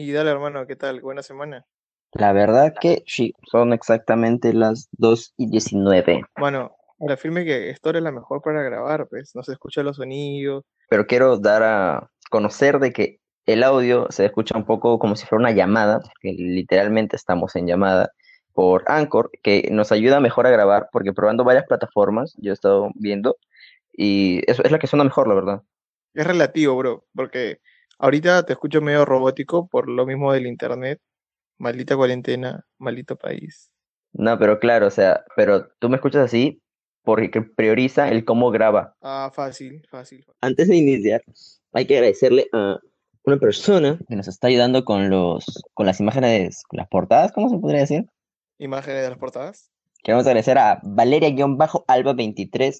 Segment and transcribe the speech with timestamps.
[0.00, 1.00] Y dale, hermano, ¿qué tal?
[1.00, 1.66] Buena semana.
[2.12, 6.22] La verdad que sí, son exactamente las 2 y 19.
[6.38, 9.96] Bueno, la firme que esto es la mejor para grabar, pues, no se escucha los
[9.96, 10.62] sonidos.
[10.88, 15.26] Pero quiero dar a conocer de que el audio se escucha un poco como si
[15.26, 18.12] fuera una llamada, porque literalmente estamos en llamada
[18.52, 22.90] por Anchor, que nos ayuda mejor a grabar, porque probando varias plataformas, yo he estado
[22.94, 23.36] viendo,
[23.92, 25.62] y eso es la que suena mejor, la verdad.
[26.14, 27.58] Es relativo, bro, porque
[27.98, 31.00] ahorita te escucho medio robótico por lo mismo del internet.
[31.58, 33.70] Maldita cuarentena, maldito país.
[34.12, 36.62] No, pero claro, o sea, pero tú me escuchas así
[37.02, 38.94] porque prioriza el cómo graba.
[39.00, 40.24] Ah, fácil, fácil.
[40.40, 41.22] Antes de iniciar,
[41.72, 42.78] hay que agradecerle a
[43.24, 47.48] una persona que nos está ayudando con los con las imágenes, con las portadas, ¿cómo
[47.48, 48.06] se podría decir?
[48.58, 49.70] Imágenes de las portadas.
[50.02, 52.78] Queremos agradecer a Valeria-Alba23,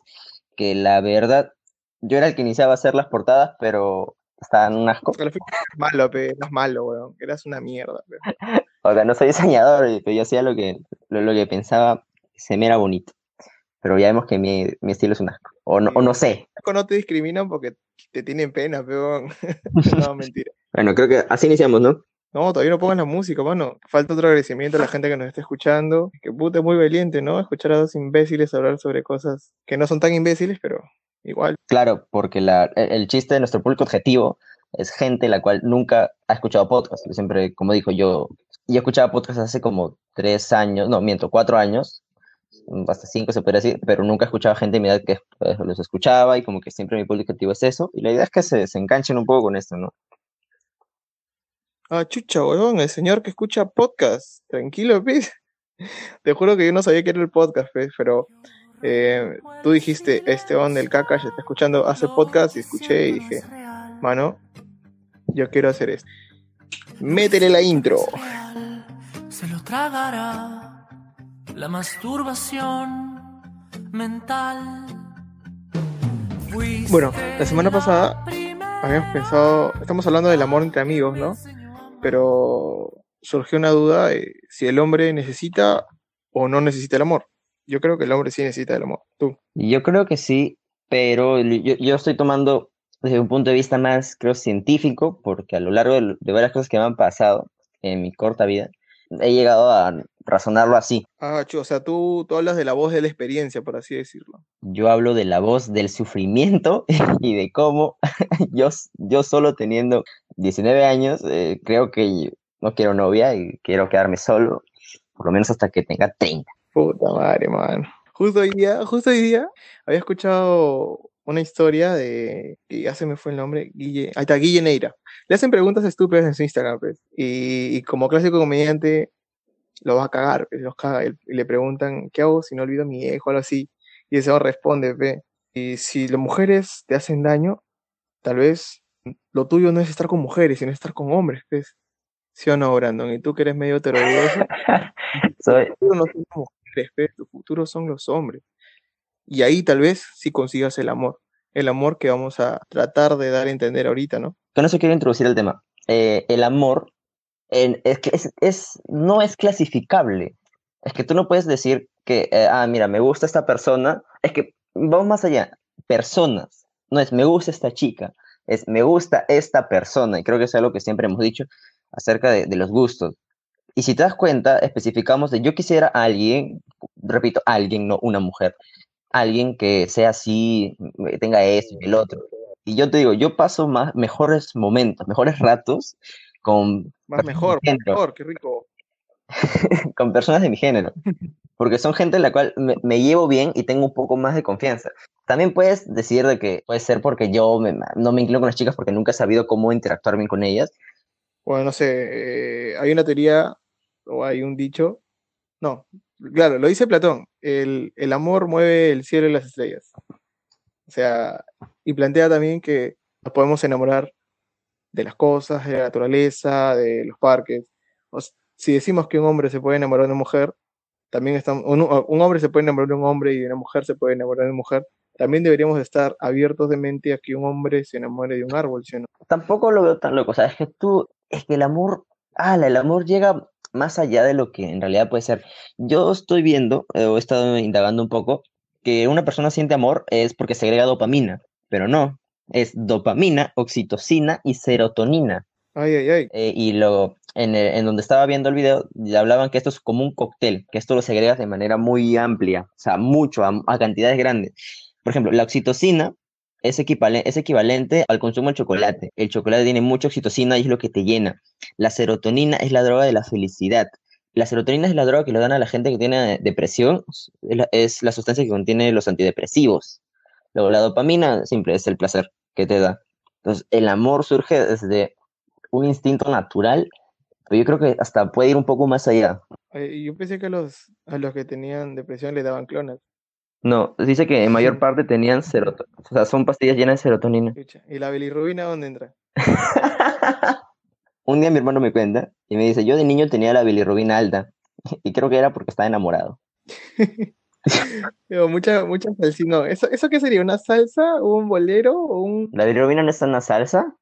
[0.57, 1.52] que la verdad,
[2.01, 5.12] yo era el que iniciaba a hacer las portadas, pero estaban un asco.
[5.77, 7.16] Malo, pe, no es malo, weón.
[7.20, 8.02] Eras una mierda.
[8.09, 8.16] Pe.
[8.83, 12.04] O sea, no soy diseñador, pero yo hacía lo que, lo, lo que pensaba,
[12.37, 13.13] se me era bonito.
[13.80, 15.51] Pero ya vemos que mi, mi estilo es un asco.
[15.65, 16.48] O no, o no sé.
[16.73, 17.76] No te discriminan porque
[18.13, 19.29] te tienen pena, peón.
[19.98, 20.52] no, mentira.
[20.73, 22.04] Bueno, creo que así iniciamos, ¿no?
[22.32, 23.79] No, todavía no pongan la música, mano.
[23.88, 26.10] Falta otro agradecimiento a la gente que nos está escuchando.
[26.20, 27.41] Que puta, es muy valiente, ¿no?
[27.41, 30.82] Escuchar a dos imbéciles hablar sobre cosas que no son tan imbéciles, pero
[31.29, 31.54] igual.
[31.66, 34.38] Claro, porque la, el chiste de nuestro público objetivo
[34.73, 37.04] es gente la cual nunca ha escuchado podcast.
[37.10, 38.29] Siempre, como dijo, yo,
[38.66, 42.02] yo escuchaba podcast hace como tres años, no, miento, cuatro años,
[42.87, 45.79] hasta cinco se puede decir, pero nunca escuchaba gente de mi edad que pues, los
[45.79, 47.90] escuchaba y como que siempre mi público objetivo es eso.
[47.92, 49.92] Y la idea es que se, se enganchen un poco con esto, ¿no?
[51.90, 54.42] Ah, chucha, weón, el señor que escucha podcast.
[54.48, 55.32] Tranquilo, pez.
[56.23, 58.26] Te juro que yo no sabía que era el podcast, pero
[58.82, 63.12] eh, tú dijiste, este on del caca ya está escuchando, hace podcast y escuché y
[63.15, 63.43] dije,
[64.00, 64.38] mano,
[65.28, 66.09] yo quiero hacer esto.
[67.00, 67.98] Métele la intro.
[69.28, 70.88] Se lo tragará
[71.54, 73.43] la masturbación
[73.93, 74.87] mental.
[76.91, 78.24] Bueno, la semana pasada
[78.82, 81.36] habíamos pensado, estamos hablando del amor entre amigos, ¿no?
[82.00, 82.92] Pero
[83.22, 85.86] surgió una duda de si el hombre necesita
[86.32, 87.28] o no necesita el amor.
[87.68, 89.02] Yo creo que el hombre sí necesita el amor.
[89.18, 89.36] ¿Tú?
[89.54, 90.58] Yo creo que sí,
[90.88, 92.70] pero yo, yo estoy tomando
[93.02, 96.52] desde un punto de vista más, creo, científico, porque a lo largo de, de varias
[96.52, 97.50] cosas que me han pasado
[97.82, 98.70] en mi corta vida,
[99.20, 101.04] he llegado a razonarlo así.
[101.20, 104.40] Ah, o sea, tú, tú hablas de la voz de la experiencia, por así decirlo.
[104.62, 106.86] Yo hablo de la voz del sufrimiento
[107.20, 107.98] y de cómo
[108.50, 110.04] yo, yo solo teniendo
[110.36, 114.62] 19 años, eh, creo que no quiero novia y quiero quedarme solo,
[115.14, 116.50] por lo menos hasta que tenga 30.
[116.78, 117.84] Puta madre, man.
[118.12, 119.49] Justo hoy día, justo hoy día,
[119.84, 124.37] había escuchado una historia de, y ya se me fue el nombre, Guille, ahí está,
[124.37, 124.94] Guille Neira.
[125.27, 129.11] Le hacen preguntas estúpidas en su Instagram, pues, y, y como clásico comediante,
[129.83, 132.84] lo va a cagar, pues, los caga, y, le preguntan, ¿qué hago si no olvido
[132.84, 133.69] a mi hijo o algo así?
[134.09, 135.22] Y ese responde, ve,
[135.55, 137.65] y si las mujeres te hacen daño,
[138.22, 138.84] tal vez
[139.33, 141.75] lo tuyo no es estar con mujeres, sino estar con hombres, pues.
[142.34, 143.10] ¿Sí o no, Brandon?
[143.12, 144.47] Y tú que eres medio heterodoxo,
[145.41, 146.05] Soy, no
[147.16, 148.42] tu futuro son los hombres.
[149.26, 151.20] Y ahí tal vez sí consigas el amor,
[151.54, 154.36] el amor que vamos a tratar de dar a entender ahorita, ¿no?
[154.54, 155.62] con eso quiero introducir el tema.
[155.86, 156.92] Eh, el amor
[157.50, 160.36] es es, es- no es clasificable.
[160.82, 164.02] Es que tú no puedes decir que, eh, ah, mira, me gusta esta persona.
[164.22, 165.50] Es que vamos más allá.
[165.86, 166.66] Personas.
[166.90, 168.14] No es me gusta esta chica.
[168.46, 170.18] Es me gusta esta persona.
[170.18, 171.44] Y creo que es algo que siempre hemos dicho
[171.92, 173.14] acerca de los gustos.
[173.78, 176.61] Y si te das cuenta, especificamos de yo quisiera a alguien,
[176.97, 178.56] repito, alguien, no una mujer,
[179.12, 180.77] alguien que sea así,
[181.09, 182.22] eh, tenga esto y el otro.
[182.65, 185.97] Y yo te digo, yo paso más, mejores momentos, mejores ratos
[186.43, 188.66] con, Más mejor, mejor, qué rico.
[189.95, 190.93] con personas de mi género,
[191.56, 194.34] porque son gente en la cual me, me llevo bien y tengo un poco más
[194.34, 194.91] de confianza.
[195.25, 198.56] También puedes decir de que puede ser porque yo me- no me inclino con las
[198.56, 200.72] chicas porque nunca he sabido cómo interactuar bien con ellas.
[201.45, 203.57] Bueno, no sé, eh, hay una teoría
[204.09, 205.01] o hay un dicho,
[205.60, 205.87] no,
[206.34, 209.93] claro, lo dice Platón, el, el amor mueve el cielo y las estrellas.
[210.09, 211.45] O sea,
[211.84, 214.13] y plantea también que nos podemos enamorar
[214.93, 217.71] de las cosas, de la naturaleza, de los parques.
[218.57, 220.53] Si decimos que un hombre se puede enamorar de una mujer,
[221.10, 223.95] también estamos, un, un hombre se puede enamorar de un hombre y una mujer se
[223.95, 224.87] puede enamorar de una mujer.
[225.16, 228.55] También deberíamos de estar abiertos de mente a que un hombre se enamore de un
[228.55, 229.07] árbol, ¿sí no?
[229.27, 232.55] Tampoco lo veo tan loco, o sea, es que tú, es que el amor, ah,
[232.55, 235.45] el amor llega más allá de lo que en realidad puede ser.
[235.78, 238.42] Yo estoy viendo, eh, o he estado indagando un poco,
[238.83, 242.19] que una persona siente amor es porque segrega dopamina, pero no,
[242.53, 245.47] es dopamina, oxitocina y serotonina.
[245.75, 246.28] Ay, ay, ay.
[246.33, 249.81] eh, y lo, en, el- en donde estaba viendo el video, hablaban que esto es
[249.81, 253.53] como un cóctel, que esto lo segregas de manera muy amplia, o sea, mucho, a,
[253.66, 254.53] a cantidades grandes.
[255.03, 256.15] Por ejemplo, la oxitocina
[256.63, 259.13] es equivalente, al consumo del chocolate.
[259.17, 261.43] El chocolate tiene mucha oxitocina y es lo que te llena.
[261.77, 263.89] La serotonina es la droga de la felicidad.
[264.35, 267.05] La serotonina es la droga que le dan a la gente que tiene depresión,
[267.73, 270.01] es la, sustancia que contiene los antidepresivos.
[270.55, 273.01] Luego, la dopamina, simple, es el placer que te da.
[273.43, 275.17] Entonces, el amor surge desde
[275.71, 276.89] un instinto natural,
[277.49, 279.41] pero yo creo que hasta puede ir un poco más allá.
[279.71, 282.99] Ay, Yo pensé que a los, a los que tenían depresión les daban clonas.
[283.63, 287.55] No, dice que en mayor parte tenían serotonina, o sea, son pastillas llenas de serotonina.
[287.89, 289.15] ¿Y la bilirrubina dónde entra?
[291.25, 294.17] Un día mi hermano me cuenta y me dice, yo de niño tenía la bilirrubina
[294.17, 294.51] alta
[295.03, 296.39] y creo que era porque estaba enamorado.
[298.29, 299.45] Digo, mucha, mucha salsa.
[299.47, 300.41] No, ¿eso, ¿eso qué sería?
[300.41, 301.17] ¿Una salsa?
[301.21, 301.95] ¿O un bolero?
[302.01, 302.49] ¿O un...?
[302.53, 303.95] ¿La bilirrubina no está en la salsa?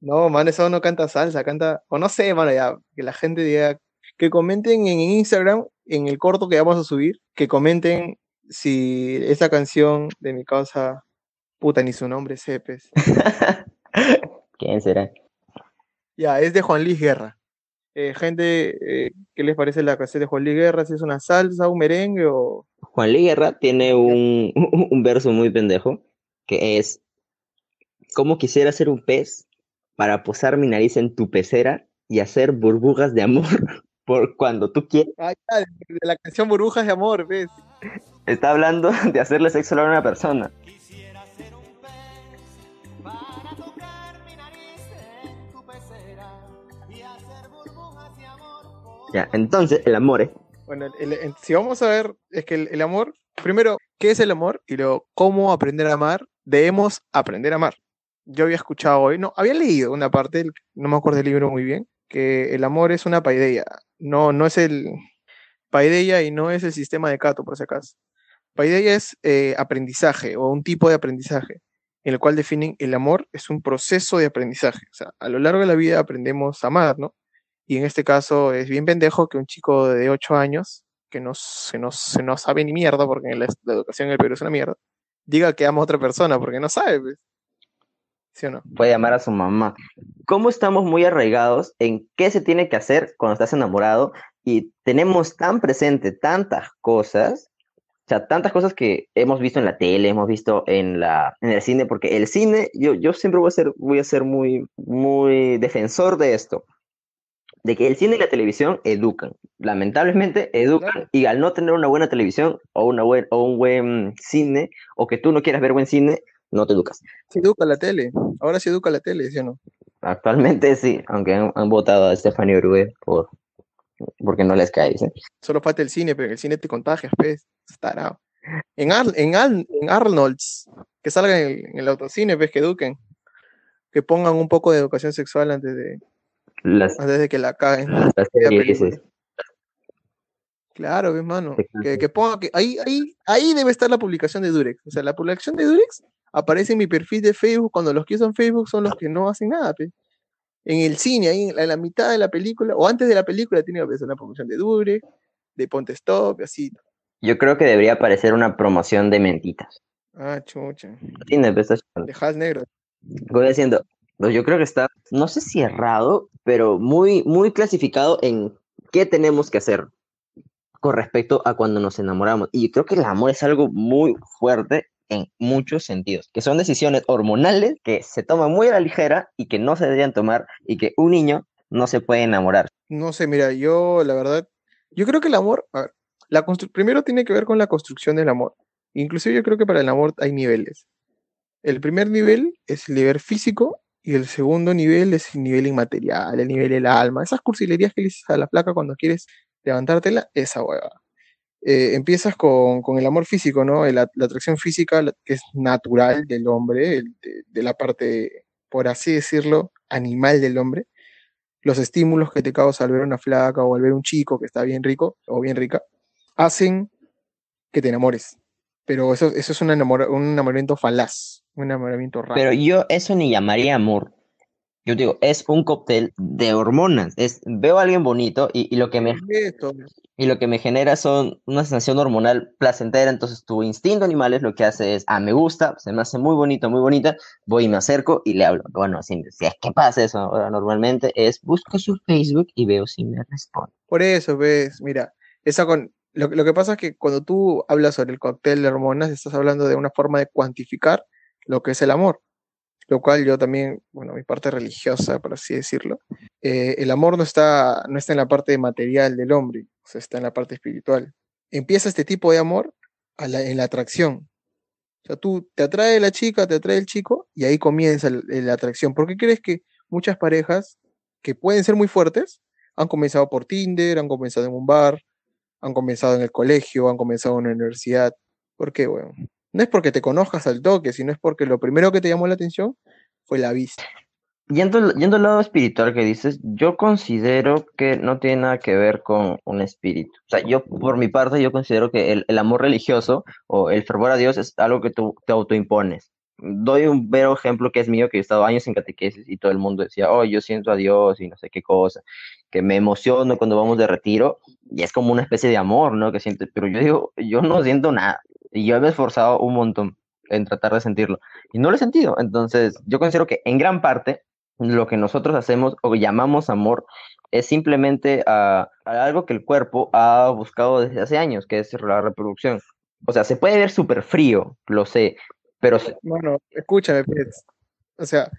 [0.00, 1.82] No, man, eso no canta salsa, canta...
[1.88, 3.78] O no sé, mano, ya, que la gente diga...
[4.16, 8.18] Que comenten en Instagram, en el corto que vamos a subir, que comenten
[8.50, 11.04] si esa canción de mi causa...
[11.58, 12.90] Puta, ni su nombre, sepes.
[14.58, 15.10] ¿Quién será?
[16.16, 17.38] Ya, es de Juan Luis Guerra.
[17.94, 20.84] Eh, gente, eh, ¿qué les parece la canción de Juan Luis Guerra?
[20.84, 22.66] ¿Si es una salsa, un merengue o...?
[22.80, 24.52] Juan Luis Guerra tiene un,
[24.90, 26.02] un verso muy pendejo
[26.46, 27.00] que es,
[28.14, 29.46] ¿cómo quisiera ser un pez
[29.96, 33.44] para posar mi nariz en tu pecera y hacer burbujas de amor
[34.04, 35.14] por cuando tú quieres?
[35.18, 37.48] Ah, ya, de, de la canción Burbujas de Amor, ¿ves?
[38.26, 40.50] Está hablando de hacerle sexo a una persona.
[49.12, 50.30] Ya, entonces el amor es
[50.66, 54.62] Bueno, el- si vamos a ver, es que el, amor, primero, ¿qué es el amor?
[54.66, 56.26] Y luego, ¿cómo aprender a amar?
[56.44, 57.74] Debemos aprender a amar.
[58.24, 60.44] Yo había escuchado hoy, no, había leído una parte,
[60.74, 63.64] no me acuerdo del libro muy bien, que el amor es una paideia.
[63.98, 64.86] No, no es el
[65.70, 67.96] paideia y no es el sistema de Cato, por si acaso.
[68.54, 71.60] Paideia es eh, aprendizaje o un tipo de aprendizaje,
[72.04, 74.86] en el cual definen el amor es un proceso de aprendizaje.
[74.90, 77.14] O sea, a lo largo de la vida aprendemos a amar, ¿no?
[77.66, 81.34] Y en este caso es bien pendejo que un chico de 8 años, que no,
[81.34, 84.40] se no, se no sabe ni mierda, porque la, la educación en el Perú es
[84.40, 84.74] una mierda,
[85.24, 87.16] diga que ama a otra persona, porque no sabe, pues.
[88.32, 88.62] ¿Sí o no?
[88.76, 89.74] puede amar a su mamá.
[90.26, 94.12] ¿Cómo estamos muy arraigados en qué se tiene que hacer cuando estás enamorado
[94.44, 97.49] y tenemos tan presente tantas cosas,
[98.10, 101.62] sea, tantas cosas que hemos visto en la tele, hemos visto en la en el
[101.62, 105.58] cine, porque el cine, yo, yo siempre voy a ser, voy a ser muy, muy
[105.58, 106.64] defensor de esto,
[107.62, 111.08] de que el cine y la televisión educan, lamentablemente educan, Claro.
[111.12, 115.06] y al no tener una buena televisión o, una buen, o un buen cine, o
[115.06, 116.18] que tú no quieras ver buen cine,
[116.50, 117.00] no te educas.
[117.28, 118.10] Se educa la tele.
[118.40, 119.58] Ahora se educa la tele, ¿sí o no?
[120.00, 123.28] Actualmente sí, aunque han, han votado a Stephanie Orue por,
[124.18, 125.06] porque no les cae, ¿sí?
[125.42, 127.46] Solo falta el cine, pero el cine te contagias, pues.
[127.68, 128.18] Estará.
[128.76, 130.68] En, Ar- en, Ar- en Arnold's,
[131.02, 132.98] que salgan en, en el autocine, pues, que eduquen.
[133.92, 135.98] Que pongan un poco de educación sexual antes de,
[136.62, 137.90] Las, antes de que la caguen.
[137.90, 139.00] las series.
[140.74, 141.56] Claro, ves, mano.
[141.56, 144.80] Te Que, que ponga que ahí, ahí, ahí debe estar la publicación de Durex.
[144.86, 148.14] O sea, la publicación de Durex aparece en mi perfil de Facebook cuando los que
[148.14, 149.90] usan Facebook son los que no hacen nada, pe.
[150.64, 153.14] En el cine, ahí en la, en la mitad de la película, o antes de
[153.14, 155.06] la película, tiene que aparecer una promoción de Durex,
[155.54, 156.70] de Ponte Stop, así.
[157.22, 159.82] Yo creo que debería aparecer una promoción de mentitas.
[160.14, 160.96] Ah, chucha.
[161.28, 162.64] Cine, pues, De Hal Negro.
[163.00, 163.84] Voy diciendo,
[164.16, 168.54] pues, yo creo que está, no sé si errado, pero muy, muy clasificado en
[168.92, 169.86] qué tenemos que hacer
[170.80, 172.48] con respecto a cuando nos enamoramos.
[172.52, 176.56] Y yo creo que el amor es algo muy fuerte en muchos sentidos, que son
[176.56, 180.46] decisiones hormonales que se toman muy a la ligera y que no se deberían tomar
[180.66, 182.68] y que un niño no se puede enamorar.
[182.88, 184.48] No sé, mira, yo la verdad,
[184.90, 185.92] yo creo que el amor, a ver,
[186.72, 188.54] primero tiene que ver con la construcción del amor.
[188.94, 190.86] Inclusive yo creo que para el amor hay niveles.
[191.62, 196.40] El primer nivel es el nivel físico y el segundo nivel es el nivel inmaterial,
[196.40, 197.22] el nivel del alma.
[197.22, 199.26] Esas cursilerías que le dices a la placa cuando quieres
[199.64, 200.99] levantártela, esa hueva.
[201.62, 203.84] Eh, empiezas con, con el amor físico, ¿no?
[203.86, 210.40] La, atracción física que es natural del hombre, de, la parte, por así decirlo, animal
[210.40, 210.86] del hombre
[211.62, 214.46] los estímulos que te causa al ver una flaca o al ver un chico que
[214.46, 215.82] está bien rico o bien rica,
[216.36, 216.90] hacen
[217.70, 218.38] que te enamores.
[218.86, 222.34] Pero eso, eso es un, un enamoramiento falaz, un enamoramiento raro.
[222.34, 224.14] Pero yo eso ni llamaría amor.
[224.86, 227.12] Yo digo, es un cóctel de hormonas.
[227.16, 229.14] Es, veo a alguien bonito y, y lo que me
[230.16, 234.42] y lo que me genera son una sensación hormonal placentera, entonces tu instinto animal es
[234.42, 237.64] lo que hace es, ah, me gusta, se me hace muy bonito, muy bonita, voy
[237.64, 238.62] y me acerco y le hablo.
[238.70, 242.86] Bueno, así, si es que pasa eso ahora normalmente es, busco su Facebook y veo
[242.86, 243.72] si me responde.
[243.86, 247.94] Por eso, ves, mira, esa con, lo, lo que pasa es que cuando tú hablas
[247.94, 251.02] sobre el cóctel de hormonas, estás hablando de una forma de cuantificar
[251.46, 252.20] lo que es el amor,
[252.90, 256.00] lo cual yo también, bueno, mi parte religiosa, por así decirlo,
[256.42, 260.00] eh, el amor no está, no está en la parte material del hombre, o sea,
[260.00, 261.14] está en la parte espiritual.
[261.52, 262.74] Empieza este tipo de amor
[263.16, 264.28] la- en la atracción.
[265.04, 268.24] O sea, tú te atrae la chica, te atrae el chico, y ahí comienza el-
[268.46, 268.92] la atracción.
[268.92, 270.78] ¿Por qué crees que muchas parejas
[271.22, 272.40] que pueden ser muy fuertes
[272.76, 275.00] han comenzado por Tinder, han comenzado en un bar,
[275.60, 278.12] han comenzado en el colegio, han comenzado en la universidad?
[278.56, 279.14] ¿Por qué, weón?
[279.52, 282.26] No es porque te conozcas al toque, sino es porque lo primero que te llamó
[282.26, 282.76] la atención
[283.24, 283.84] fue la vista.
[284.48, 289.02] Yendo, yendo al lado espiritual que dices, yo considero que no tiene nada que ver
[289.02, 290.10] con un espíritu.
[290.26, 293.84] O sea, yo por mi parte, yo considero que el, el amor religioso o el
[293.84, 296.12] fervor a Dios es algo que tú te autoimpones.
[296.38, 299.52] Doy un vero ejemplo que es mío, que he estado años en catequesis y todo
[299.52, 302.00] el mundo decía, oh, yo siento a Dios y no sé qué cosa,
[302.50, 304.38] que me emociono cuando vamos de retiro
[304.70, 306.10] y es como una especie de amor, ¿no?
[306.12, 309.54] Que siento, pero yo digo, yo no siento nada y yo me he esforzado un
[309.54, 309.96] montón
[310.28, 311.18] en tratar de sentirlo
[311.52, 312.16] y no lo he sentido.
[312.18, 314.22] Entonces, yo considero que en gran parte
[314.58, 316.84] lo que nosotros hacemos o llamamos amor
[317.30, 322.00] es simplemente a algo que el cuerpo ha buscado desde hace años, que es la
[322.00, 322.60] reproducción.
[323.06, 325.16] O sea, se puede ver súper frío, lo sé,
[325.60, 327.44] pero Bueno, escúchame, Pets.
[327.96, 328.30] O sea,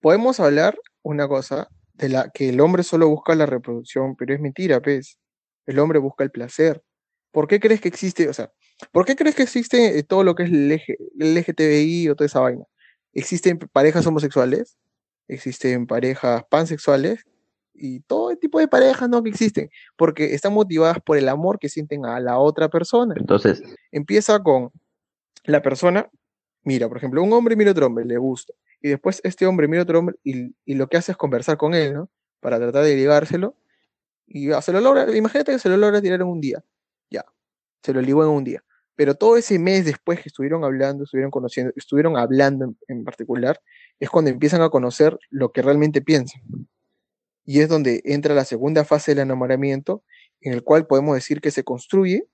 [0.00, 4.40] podemos hablar una cosa de la que el hombre solo busca la reproducción, pero es
[4.40, 5.18] mentira, Pez.
[5.66, 6.82] El hombre busca el placer.
[7.30, 8.52] ¿Por qué crees que existe, o sea,
[8.92, 12.16] ¿por qué crees que existe eh, todo lo que es el, LG el LGTBI o
[12.16, 12.64] toda esa vaina?
[13.12, 14.78] Existen parejas homosexuales,
[15.28, 17.24] existen parejas pansexuales
[17.74, 19.22] y todo tipo de parejas, ¿no?
[19.22, 23.14] Que existen, porque están motivadas por el amor que sienten a la otra persona.
[23.16, 24.70] entonces, Empieza con
[25.44, 26.08] la persona,
[26.62, 29.68] mira, por ejemplo, un hombre mira a otro hombre, le gusta, y después este hombre
[29.68, 32.10] mira a otro hombre y, y lo que hace es conversar con él, ¿no?
[32.40, 33.54] Para tratar de ligárselo,
[34.26, 36.62] y ah, se lo logra, imagínate que se lo logra tirar en un día,
[37.10, 37.24] ya,
[37.82, 38.64] se lo ligó en un día,
[38.96, 43.60] pero todo ese mes después que estuvieron hablando, estuvieron conociendo, estuvieron hablando en, particular,
[44.00, 46.42] es cuando empiezan a conocer lo que realmente piensan.
[47.44, 50.04] Y es donde entra la segunda fase del enamoramiento,
[50.40, 52.28] en el cual podemos decir que se construye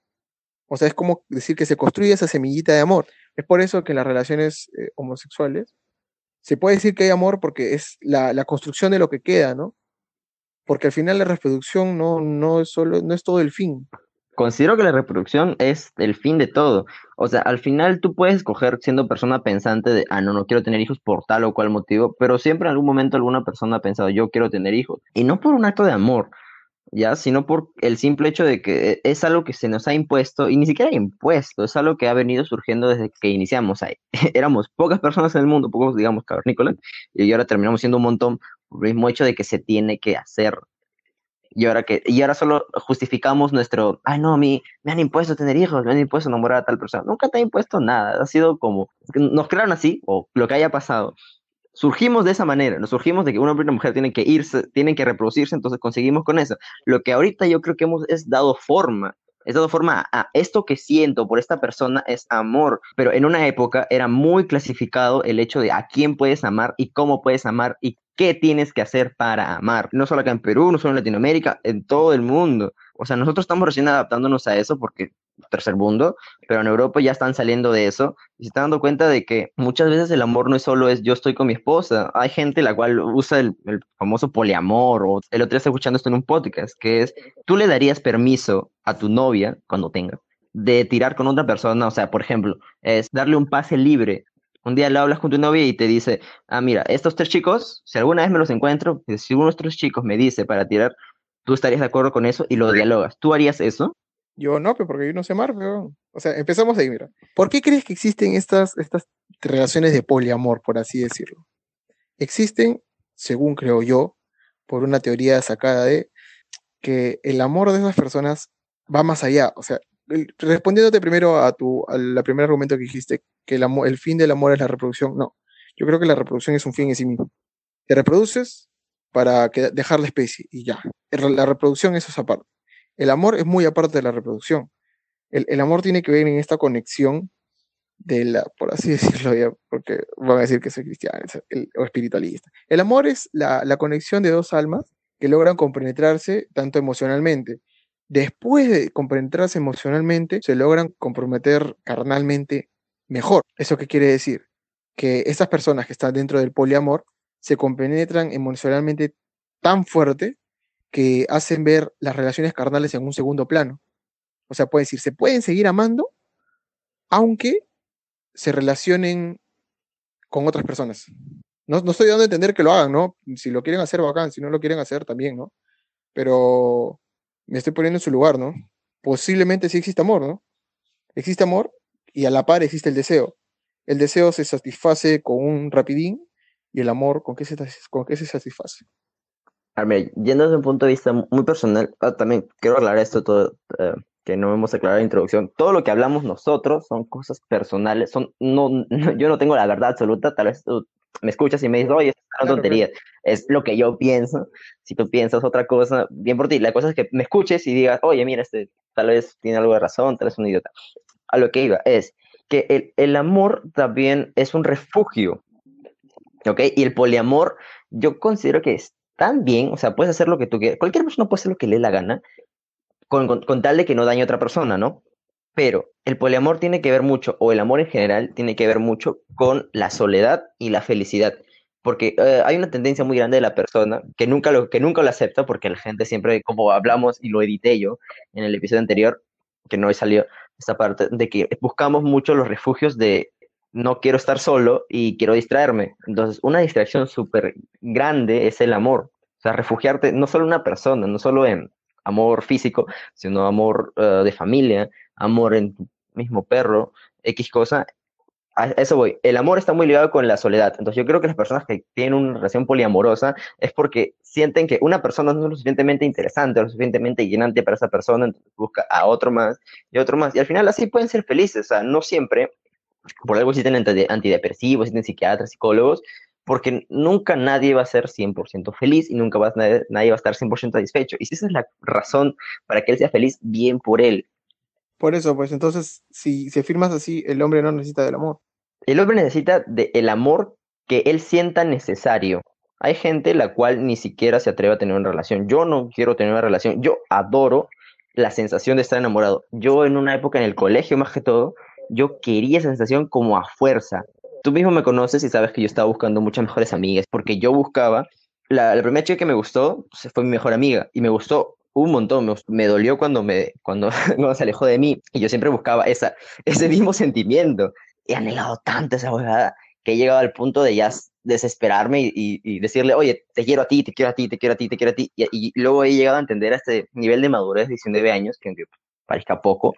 [0.66, 3.06] o sea, es como decir que se construye esa semillita de amor.
[3.36, 5.74] Es por eso que en las relaciones eh, homosexuales
[6.40, 9.54] se puede decir que hay amor porque es la, la construcción de lo que queda,
[9.54, 9.74] ¿no?
[10.66, 13.88] Porque al final la reproducción no, no, es solo, no es todo el fin.
[14.34, 16.86] Considero que la reproducción es el fin de todo.
[17.16, 20.62] O sea, al final tú puedes escoger siendo persona pensante de, ah, no, no quiero
[20.62, 23.80] tener hijos por tal o cual motivo, pero siempre en algún momento alguna persona ha
[23.80, 25.00] pensado, yo quiero tener hijos.
[25.14, 26.30] Y no por un acto de amor,
[26.92, 30.48] ya, sino por el simple hecho de que es algo que se nos ha impuesto,
[30.48, 33.82] y ni siquiera impuesto, es algo que ha venido surgiendo desde que iniciamos.
[33.82, 33.94] Ahí.
[34.34, 36.76] Éramos pocas personas en el mundo, pocos, digamos, cavernícolas,
[37.14, 38.38] y ahora terminamos siendo un montón
[38.68, 40.58] por el mismo hecho de que se tiene que hacer.
[41.54, 45.36] Y ahora que, y ahora solo justificamos nuestro, ay no, a mí me han impuesto
[45.36, 47.04] tener hijos, me han impuesto enamorar a tal persona.
[47.06, 50.70] Nunca te ha impuesto nada, ha sido como, nos crearon así, o lo que haya
[50.70, 51.14] pasado.
[51.72, 54.22] Surgimos de esa manera, nos surgimos de que un hombre y una mujer tienen que
[54.22, 56.56] irse, tienen que reproducirse, entonces conseguimos con eso.
[56.84, 60.64] Lo que ahorita yo creo que hemos es dado forma, es dado forma a esto
[60.64, 65.38] que siento por esta persona es amor, pero en una época era muy clasificado el
[65.38, 69.14] hecho de a quién puedes amar y cómo puedes amar y qué tienes que hacer
[69.16, 69.88] para amar.
[69.92, 72.74] No solo acá en Perú, no solo en Latinoamérica, en todo el mundo.
[72.94, 75.12] O sea, nosotros estamos recién adaptándonos a eso porque
[75.50, 76.16] tercer mundo,
[76.46, 79.52] pero en Europa ya están saliendo de eso y se están dando cuenta de que
[79.56, 82.62] muchas veces el amor no es solo es yo estoy con mi esposa, hay gente
[82.62, 86.14] la cual usa el, el famoso poliamor o el otro día estoy escuchando esto en
[86.14, 87.14] un podcast, que es
[87.46, 90.20] tú le darías permiso a tu novia cuando tenga
[90.54, 94.24] de tirar con otra persona, o sea, por ejemplo, es darle un pase libre.
[94.64, 97.82] Un día le hablas con tu novia y te dice, ah, mira, estos tres chicos,
[97.84, 100.96] si alguna vez me los encuentro, si uno de estos chicos me dice para tirar,
[101.44, 103.18] tú estarías de acuerdo con eso y lo dialogas.
[103.18, 103.94] ¿Tú harías eso?
[104.36, 105.54] Yo no, pero porque yo no sé amar.
[105.56, 107.10] O sea, empezamos ahí, mira.
[107.36, 109.06] ¿Por qué crees que existen estas, estas
[109.40, 111.46] relaciones de poliamor, por así decirlo?
[112.18, 112.82] Existen,
[113.14, 114.16] según creo yo,
[114.66, 116.10] por una teoría sacada de
[116.80, 118.50] que el amor de esas personas
[118.92, 119.52] va más allá.
[119.56, 119.78] O sea,
[120.38, 124.60] respondiéndote primero a tu al primer argumento que dijiste, que el, fin del amor es
[124.60, 125.36] la reproducción, no.
[125.76, 127.30] Yo creo que la reproducción es un fin en sí mismo.
[127.86, 128.68] Te reproduces
[129.12, 130.80] para dejar la especie y ya.
[131.10, 132.44] La reproducción eso es aparte.
[132.96, 134.70] El amor es muy aparte de la reproducción.
[135.30, 137.30] El, amor tiene que ver en esta conexión
[137.98, 141.18] de la, por así decirlo porque van a decir que soy cristiano
[141.76, 142.50] o espiritualista.
[142.68, 147.60] El amor es la conexión de dos almas que logran compenetrarse tanto emocionalmente.
[148.08, 152.68] después de compenetrarse emocionalmente, se logran comprometer carnalmente
[153.08, 153.42] mejor.
[153.56, 154.46] ¿Eso qué quiere decir?
[154.96, 157.04] Que estas personas que están dentro del poliamor
[157.40, 159.14] se compenetran emocionalmente
[159.60, 160.38] tan fuerte
[160.90, 163.80] que hacen ver las relaciones carnales en un segundo plano.
[164.48, 166.10] O sea, puede decir, se pueden seguir amando,
[167.10, 167.60] aunque
[168.34, 169.40] se relacionen
[170.28, 171.06] con otras personas.
[171.66, 173.16] No, no estoy dando a entender que lo hagan, ¿no?
[173.36, 174.32] Si lo quieren hacer, bacán.
[174.32, 175.52] Si no lo quieren hacer, también, ¿no?
[176.12, 177.00] Pero
[177.46, 178.54] me estoy poniendo en su lugar, ¿no?
[179.02, 180.42] Posiblemente sí existe amor, ¿no?
[181.14, 181.72] Existe amor
[182.14, 183.36] y a la par existe el deseo.
[183.86, 186.26] El deseo se satisface con un rapidín
[186.72, 187.56] y el amor, ¿con qué se,
[187.90, 188.86] con qué se satisface?
[189.74, 193.24] A ver, yendo desde un punto de vista muy personal, ah, también quiero aclarar esto
[193.24, 193.92] todo, eh,
[194.24, 195.52] que no hemos aclarado en la introducción.
[195.56, 199.66] Todo lo que hablamos nosotros son cosas personales, son, no, no- yo no tengo la
[199.66, 200.86] verdad absoluta, tal vez tú
[201.22, 202.88] me escuchas y me dices, oye, es una tontería,
[203.24, 204.48] es lo que yo pienso,
[204.82, 207.74] si tú piensas otra cosa, bien por ti, la cosa es que me escuches y
[207.74, 210.70] digas, oye, mira, este tal vez tiene algo de razón, tal vez es un idiota.
[211.34, 212.14] A lo que iba es
[212.48, 215.42] que el, el amor también es un refugio,
[216.46, 216.60] ¿ok?
[216.76, 217.56] Y el poliamor,
[217.90, 221.02] yo considero que es tan bien, o sea, puedes hacer lo que tú quieras, cualquier
[221.02, 222.22] persona puede hacer lo que le dé la gana,
[223.08, 225.02] con, con, con tal de que no dañe a otra persona, ¿no?
[225.54, 228.78] Pero el poliamor tiene que ver mucho, o el amor en general, tiene que ver
[228.78, 231.34] mucho con la soledad y la felicidad.
[231.82, 235.02] Porque eh, hay una tendencia muy grande de la persona que nunca, lo, que nunca
[235.02, 237.98] lo acepta, porque la gente siempre, como hablamos y lo edité yo
[238.34, 239.24] en el episodio anterior,
[239.68, 240.26] que no salió
[240.58, 243.30] esta parte, de que buscamos mucho los refugios de
[243.72, 245.96] no quiero estar solo y quiero distraerme.
[246.06, 249.10] Entonces, una distracción súper grande es el amor.
[249.38, 251.70] O sea, refugiarte no solo en una persona, no solo en
[252.04, 256.92] amor físico, sino amor eh, de familia, amor en tu mismo perro,
[257.24, 257.86] X cosa.
[258.56, 259.18] A eso voy.
[259.24, 260.74] El amor está muy ligado con la soledad.
[260.78, 264.78] Entonces yo creo que las personas que tienen una relación poliamorosa es porque sienten que
[264.82, 268.84] una persona no es lo suficientemente interesante, lo suficientemente llenante para esa persona, entonces busca
[268.90, 269.58] a otro más
[269.92, 270.34] y otro más.
[270.34, 271.66] Y al final así pueden ser felices.
[271.66, 272.50] O sea, no siempre,
[273.24, 276.02] por algo existen anti- antidepresivos, existen psiquiatras, psicólogos,
[276.44, 280.16] porque nunca nadie va a ser 100% feliz y nunca va a, nadie, nadie va
[280.16, 281.16] a estar 100% satisfecho.
[281.20, 282.34] Y si esa es la razón
[282.66, 284.26] para que él sea feliz, bien por él.
[284.98, 288.40] Por eso, pues entonces, si, si afirmas así, el hombre no necesita del amor.
[288.86, 292.42] El hombre necesita del amor que él sienta necesario.
[292.80, 295.48] Hay gente la cual ni siquiera se atreve a tener una relación.
[295.48, 296.82] Yo no quiero tener una relación.
[296.82, 297.68] Yo adoro
[298.14, 299.44] la sensación de estar enamorado.
[299.50, 301.54] Yo en una época en el colegio más que todo,
[301.88, 304.04] yo quería esa sensación como a fuerza.
[304.42, 307.52] Tú mismo me conoces y sabes que yo estaba buscando muchas mejores amigas porque yo
[307.52, 308.06] buscaba,
[308.48, 311.90] la, la primera chica que me gustó fue mi mejor amiga y me gustó un
[311.90, 315.50] montón, me, me dolió cuando, me, cuando, cuando se alejó de mí y yo siempre
[315.50, 317.72] buscaba esa, ese mismo sentimiento.
[318.06, 320.90] He anhelado tanto esa huevada que he llegado al punto de ya
[321.22, 324.38] desesperarme y, y, y, decirle, oye, te quiero a ti, te quiero a ti, te
[324.38, 325.12] quiero a ti, te quiero a ti.
[325.16, 328.38] Y, y luego he llegado a entender a este nivel de madurez de 19 años,
[328.40, 328.54] que
[329.06, 329.74] parezca poco,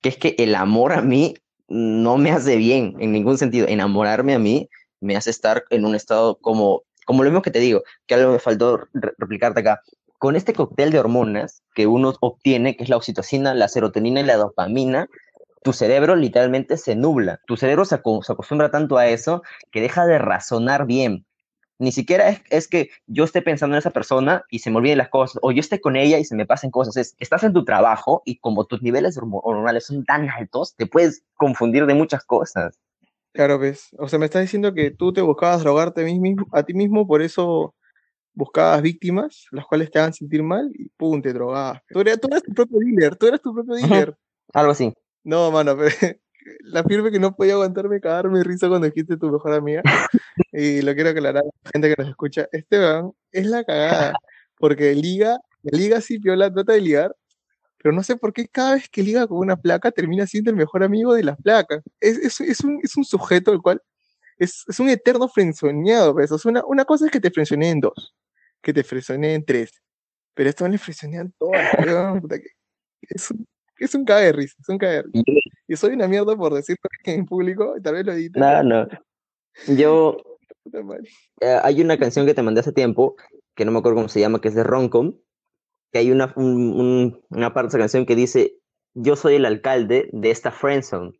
[0.00, 1.34] que es que el amor a mí
[1.68, 3.66] no me hace bien en ningún sentido.
[3.68, 4.68] Enamorarme a mí
[5.00, 8.32] me hace estar en un estado como, como lo mismo que te digo, que algo
[8.32, 9.80] me faltó re replicarte acá.
[10.18, 14.24] Con este cóctel de hormonas que uno obtiene, que es la oxitocina, la serotonina y
[14.24, 15.08] la dopamina,
[15.62, 17.40] tu cerebro literalmente se nubla.
[17.46, 19.42] Tu cerebro se, ac se, acostumbra tanto a eso
[19.72, 21.26] que deja de razonar bien.
[21.78, 24.98] Ni siquiera es, es, que yo esté pensando en esa persona y se me olviden
[24.98, 26.96] las cosas, o yo esté con ella y se me pasen cosas.
[26.96, 31.22] Es, estás en tu trabajo y como tus niveles hormonales son tan altos, te puedes
[31.34, 32.78] confundir de muchas cosas.
[33.32, 33.90] Claro, ves.
[33.98, 36.00] O sea, me estás diciendo que tú te buscabas drogarte
[36.52, 37.74] a, ti mismo, por eso
[38.32, 41.82] buscabas víctimas, las cuales te hagan sentir mal y pum, te drogabas.
[41.88, 44.08] Tú eras, tú eras tu propio dealer, tú eras tu propio dealer.
[44.08, 44.16] Uh -huh.
[44.54, 44.94] Algo así.
[45.26, 45.90] No, mano, pero
[46.60, 49.82] la firme que no podía aguantarme cagarme risa cuando dijiste tu mejor amiga.
[50.52, 52.48] y lo quiero aclarar a la gente que nos escucha.
[52.52, 54.14] Esteban es la cagada.
[54.56, 57.16] Porque liga, liga sí, Piola trata de ligar.
[57.78, 60.56] Pero no sé por qué cada vez que liga con una placa termina siendo el
[60.56, 61.82] mejor amigo de las placas.
[62.00, 63.82] Es, es, es, un, es un sujeto el cual
[64.38, 66.14] es, es un eterno frenzoneado.
[66.14, 66.30] Pues.
[66.30, 68.14] O sea, una, una cosa es que te frenzoneen dos,
[68.62, 69.82] que te frenzoneen tres.
[70.34, 71.74] Pero esto le frenzonean todas.
[73.02, 73.44] es un
[73.78, 75.24] es un cague risa, es un cague risa.
[75.68, 78.38] Y soy una mierda por decirlo en público, y tal vez lo edite.
[78.38, 78.86] No, no.
[79.68, 80.16] Yo.
[81.40, 83.16] Eh, hay una canción que te mandé hace tiempo,
[83.54, 85.16] que no me acuerdo cómo se llama, que es de Roncom,
[85.92, 88.58] que hay una, un, un, una parte de esa canción que dice:
[88.94, 91.18] Yo soy el alcalde de esta friendzone.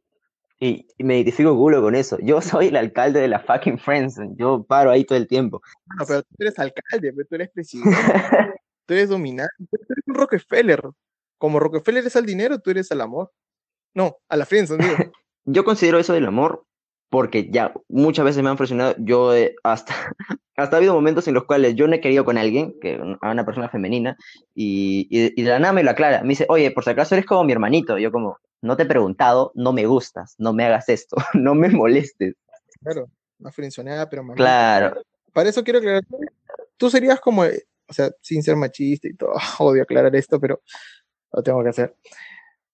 [0.58, 2.18] Y, y, me identifico culo con eso.
[2.22, 4.34] Yo soy el alcalde de la fucking friendzone.
[4.38, 5.60] Yo paro ahí todo el tiempo.
[5.98, 7.90] No, pero tú eres alcalde, pero tú eres presidente.
[8.86, 9.54] tú eres dominante.
[9.58, 10.80] Tú eres un Rockefeller
[11.38, 13.32] como Rockefeller es al dinero, tú eres al amor.
[13.94, 14.96] No, a la friendzone, digo.
[15.44, 16.66] Yo considero eso del amor
[17.08, 19.94] porque ya muchas veces me han frustrado, yo eh, hasta,
[20.56, 23.30] hasta ha habido momentos en los cuales yo no he querido con alguien, que a
[23.30, 24.16] una persona femenina,
[24.54, 27.14] y, y, y de la nada me lo aclara, me dice, oye, por si acaso
[27.14, 30.64] eres como mi hermanito, yo como, no te he preguntado, no me gustas, no me
[30.64, 32.34] hagas esto, no me molestes.
[32.82, 34.42] Claro, una frenzoneada, pero mamita.
[34.42, 36.02] Claro, Para eso quiero aclarar,
[36.76, 40.60] tú serías como, eh, o sea, sin ser machista y todo, odio aclarar esto, pero
[41.32, 41.96] lo tengo que hacer.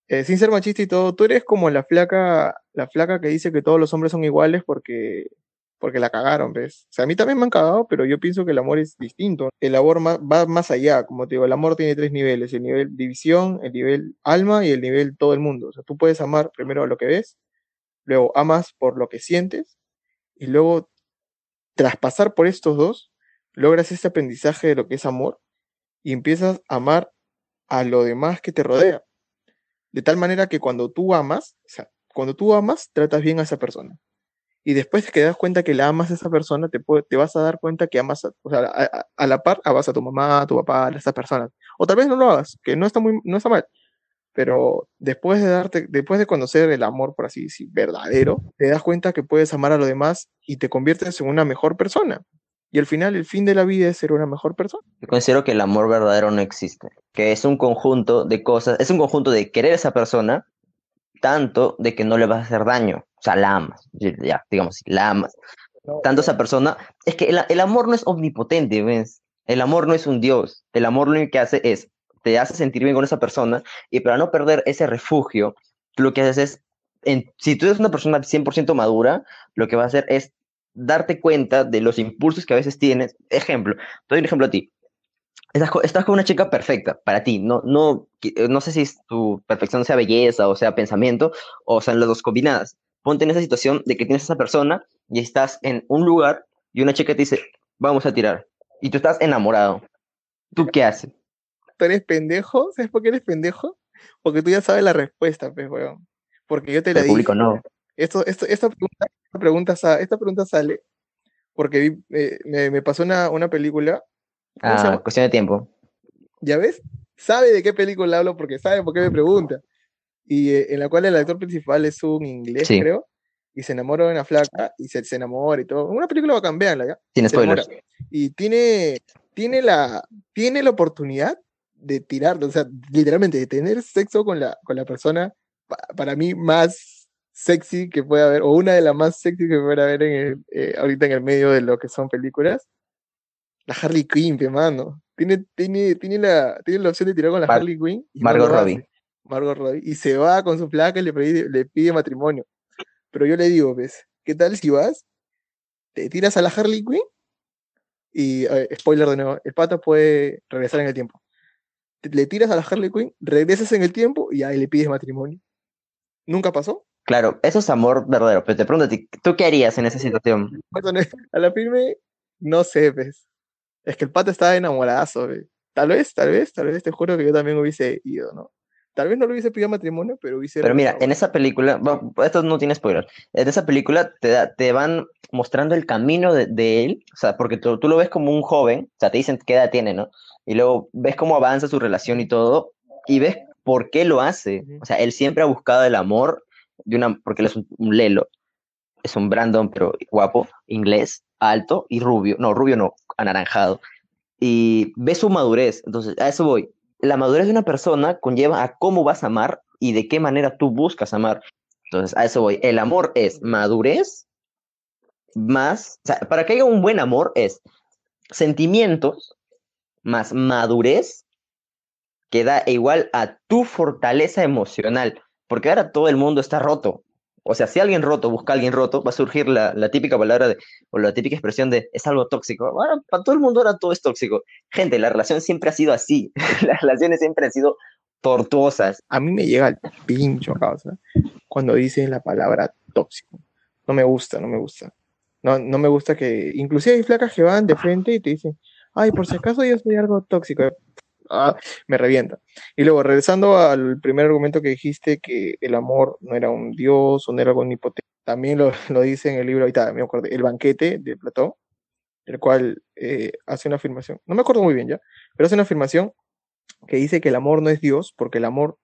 [0.08, 3.52] Eh, sin ser machista y todo, tú eres como la flaca, la flaca que dice
[3.52, 5.28] que todos los hombres son iguales porque,
[5.78, 6.86] porque la cagaron, ¿ves?
[6.90, 8.96] O sea, a mí también me han cagado, pero yo pienso que el amor es
[8.98, 9.50] distinto.
[9.60, 12.96] El amor va más allá, como te digo, el amor tiene tres niveles, el nivel
[12.96, 15.68] división, el nivel alma y el nivel todo el mundo.
[15.68, 17.38] O sea, tú puedes amar primero lo que ves,
[18.04, 19.78] luego amas por lo que sientes
[20.36, 20.90] y luego
[21.74, 23.12] tras pasar por estos dos,
[23.54, 25.40] logras este aprendizaje de lo que es amor
[26.02, 27.12] y empiezas a amar
[27.72, 29.02] a lo demás que te rodea.
[29.92, 33.44] De tal manera que cuando tú amas, o sea, cuando tú amas, tratas bien a
[33.44, 33.96] esa persona.
[34.62, 37.40] Y después que das cuenta que la amas a esa persona, te, te vas a
[37.42, 40.42] dar cuenta que amas, a, o sea, a- a la par, amas a tu mamá,
[40.42, 41.50] a tu papá, a esas personas.
[41.78, 43.66] O tal vez no lo hagas, que no está, muy, no está mal.
[44.34, 48.82] Pero después de darte, después de conocer el amor, por así decir, verdadero, te das
[48.82, 52.22] cuenta que puedes amar a los demás y te conviertes en una mejor persona.
[52.74, 54.82] Y al final, el fin de la vida es ser una mejor persona.
[55.00, 58.90] yo considero que el amor verdadero no existe, que es un conjunto de cosas, es
[58.90, 60.46] un conjunto de querer a esa persona,
[61.20, 64.80] tanto de que no le vas a hacer daño, o sea, la amas, ya, digamos,
[64.86, 65.36] la amas,
[66.02, 69.20] tanto esa persona, es que el, el amor no es omnipotente, ¿ves?
[69.46, 71.88] El amor no es un Dios, el amor lo único que hace es,
[72.22, 75.54] te hace sentir bien con esa persona y para no perder ese refugio,
[75.94, 76.62] tú lo que haces es,
[77.04, 80.32] en- si tú eres una persona 100% madura, lo que vas a hacer es
[80.74, 83.16] darte cuenta de los impulsos que a veces tienes.
[83.30, 83.82] Ejemplo, te
[84.14, 84.72] doy un ejemplo a ti.
[85.52, 88.84] Estás, co- estás con una chica perfecta para ti, no, no, qui- no sé si
[89.06, 91.32] tu perfección sea belleza o sea pensamiento
[91.66, 92.76] o sean las dos combinadas.
[93.02, 96.46] Ponte en esa situación de que tienes a esa persona y estás en un lugar
[96.72, 97.40] y una chica te dice,
[97.78, 98.46] vamos a tirar.
[98.80, 99.82] Y tú estás enamorado.
[100.54, 101.10] ¿Tú qué haces?
[101.76, 102.70] ¿Tú eres pendejo?
[102.74, 103.76] ¿Sabes por qué eres pendejo?
[104.22, 106.06] Porque tú ya sabes la respuesta, pues, weón.
[106.46, 107.44] Porque yo te la El público dije.
[107.44, 107.62] no.
[107.96, 110.82] Esto, esto, esta, pregunta, esta, pregunta, esta pregunta sale
[111.54, 114.02] porque vi- eh, me, me pasó una, una película.
[114.60, 115.68] ¿Cómo se Ah, cuestión de tiempo.
[116.42, 116.82] ¿Ya ves?
[117.16, 119.60] Sabe de qué película hablo porque sabe por qué me pregunta.
[120.26, 122.78] Y eh, en la cual el actor principal es un inglés, Sí.
[122.80, 123.06] creo,
[123.54, 125.86] y se enamora de una flaca y se, se enamora y todo.
[125.88, 126.98] Una película bacán, véanla, ¿ya?
[127.14, 127.68] Sin spoilers.
[128.10, 128.98] Y tiene,
[129.34, 130.02] tiene, la,
[130.34, 131.38] tiene la oportunidad
[131.74, 135.32] de tirar, o sea, literalmente de tener sexo con la, con la persona,
[135.66, 136.91] pa- para mí, más
[137.32, 140.44] sexy que puede haber, o una de las más sexy que puede haber en el,
[140.52, 142.68] eh, ahorita en el medio de lo que son películas.
[143.66, 145.00] La Harley Quinn, pe, mano.
[145.16, 148.06] Tiene, tiene, tiene, la, tiene la opción de tirar con la Mar- Harley Quinn.
[148.12, 148.88] y no Margot lo Robbie.
[149.24, 149.80] Margot Robbie.
[149.84, 152.44] Y se va con su placa y le pide, le pide matrimonio.
[153.10, 155.04] Pero yo le digo, pues, ¿qué tal si vas?
[155.94, 157.02] Te tiras a la Harley Quinn
[158.12, 161.22] y, eh, spoiler de nuevo, el pata puede regresar en el tiempo.
[162.00, 164.88] Te- Le tiras a la Harley Quinn, regresas en el tiempo y ahí le pides
[164.88, 165.38] matrimonio.
[166.26, 166.84] ¿Nunca pasó?
[167.04, 168.44] Claro, eso es amor verdadero.
[168.44, 170.60] Pero te pregunto a ti, ¿tú qué harías en esa situación?
[170.70, 171.00] Bueno,
[171.32, 171.96] A la firme,
[172.40, 173.26] no sé, pues.
[173.84, 175.46] Es que el pata estaba enamoradazo, pues.
[175.74, 178.52] Tal vez, tal vez, tal vez, te juro que yo también hubiese ido, ¿no?
[178.94, 180.60] Tal vez no le hubiese pedido matrimonio, pero hubiese...
[180.60, 184.54] Pero mira, en esa película, bueno, esto no tiene spoiler, en esa película te, da-
[184.54, 188.10] te van mostrando el camino de, de él, o sea, porque tú, tú lo ves
[188.10, 190.10] como un joven, o sea, te dicen qué edad tiene, ¿no?
[190.44, 192.72] Y luego ves cómo avanza su relación y todo,
[193.06, 194.64] y ves por qué lo hace.
[194.82, 196.44] O sea, él siempre ha buscado el amor
[196.86, 198.28] una, porque él es un, un lelo,
[199.02, 203.80] es un Brandon, pero guapo, inglés, alto y rubio, no, rubio no, anaranjado.
[204.38, 206.70] Y ves su madurez, entonces, a eso voy.
[206.98, 210.56] La madurez de una persona conlleva a cómo vas a amar y de qué manera
[210.56, 211.42] tú buscas amar.
[211.84, 212.60] Entonces, a eso voy.
[212.62, 214.28] El amor es madurez
[215.34, 217.60] más, o sea, para que haya un buen amor es
[218.30, 219.36] sentimientos
[220.02, 221.24] más madurez
[222.30, 225.20] que da igual a tu fortaleza emocional,
[225.52, 227.04] porque ahora todo el mundo está roto.
[227.42, 230.16] O sea, si alguien roto busca a alguien roto, va a surgir la, la típica
[230.16, 230.56] palabra de,
[230.88, 232.68] o la típica expresión de es algo tóxico.
[232.68, 234.44] Ahora, para todo el mundo ahora todo es tóxico.
[234.70, 236.32] Gente, la relación siempre ha sido así.
[236.66, 237.76] Las relaciones siempre han sido
[238.22, 239.04] tortuosas.
[239.10, 240.96] A mí me llega el pincho, causa,
[241.48, 243.38] cuando dicen la palabra tóxico.
[243.86, 244.94] No me gusta, no me gusta.
[245.42, 246.50] No, no me gusta que...
[246.54, 248.58] Inclusive hay flacas que van de frente y te dicen,
[248.94, 250.62] ay, por si acaso yo soy algo tóxico.
[251.30, 251.56] Ah,
[251.86, 252.38] me revienta.
[252.76, 257.28] Y luego, regresando al primer argumento que dijiste, que el amor no era un dios
[257.28, 260.28] o no era algo omnipotente, también lo, lo dice en el libro, ahorita me acuerdo,
[260.30, 261.52] El banquete de Platón,
[262.26, 265.00] el cual eh, hace una afirmación, no me acuerdo muy bien ya,
[265.36, 266.12] pero hace una afirmación
[266.86, 268.78] que dice que el amor no es Dios, porque el amor,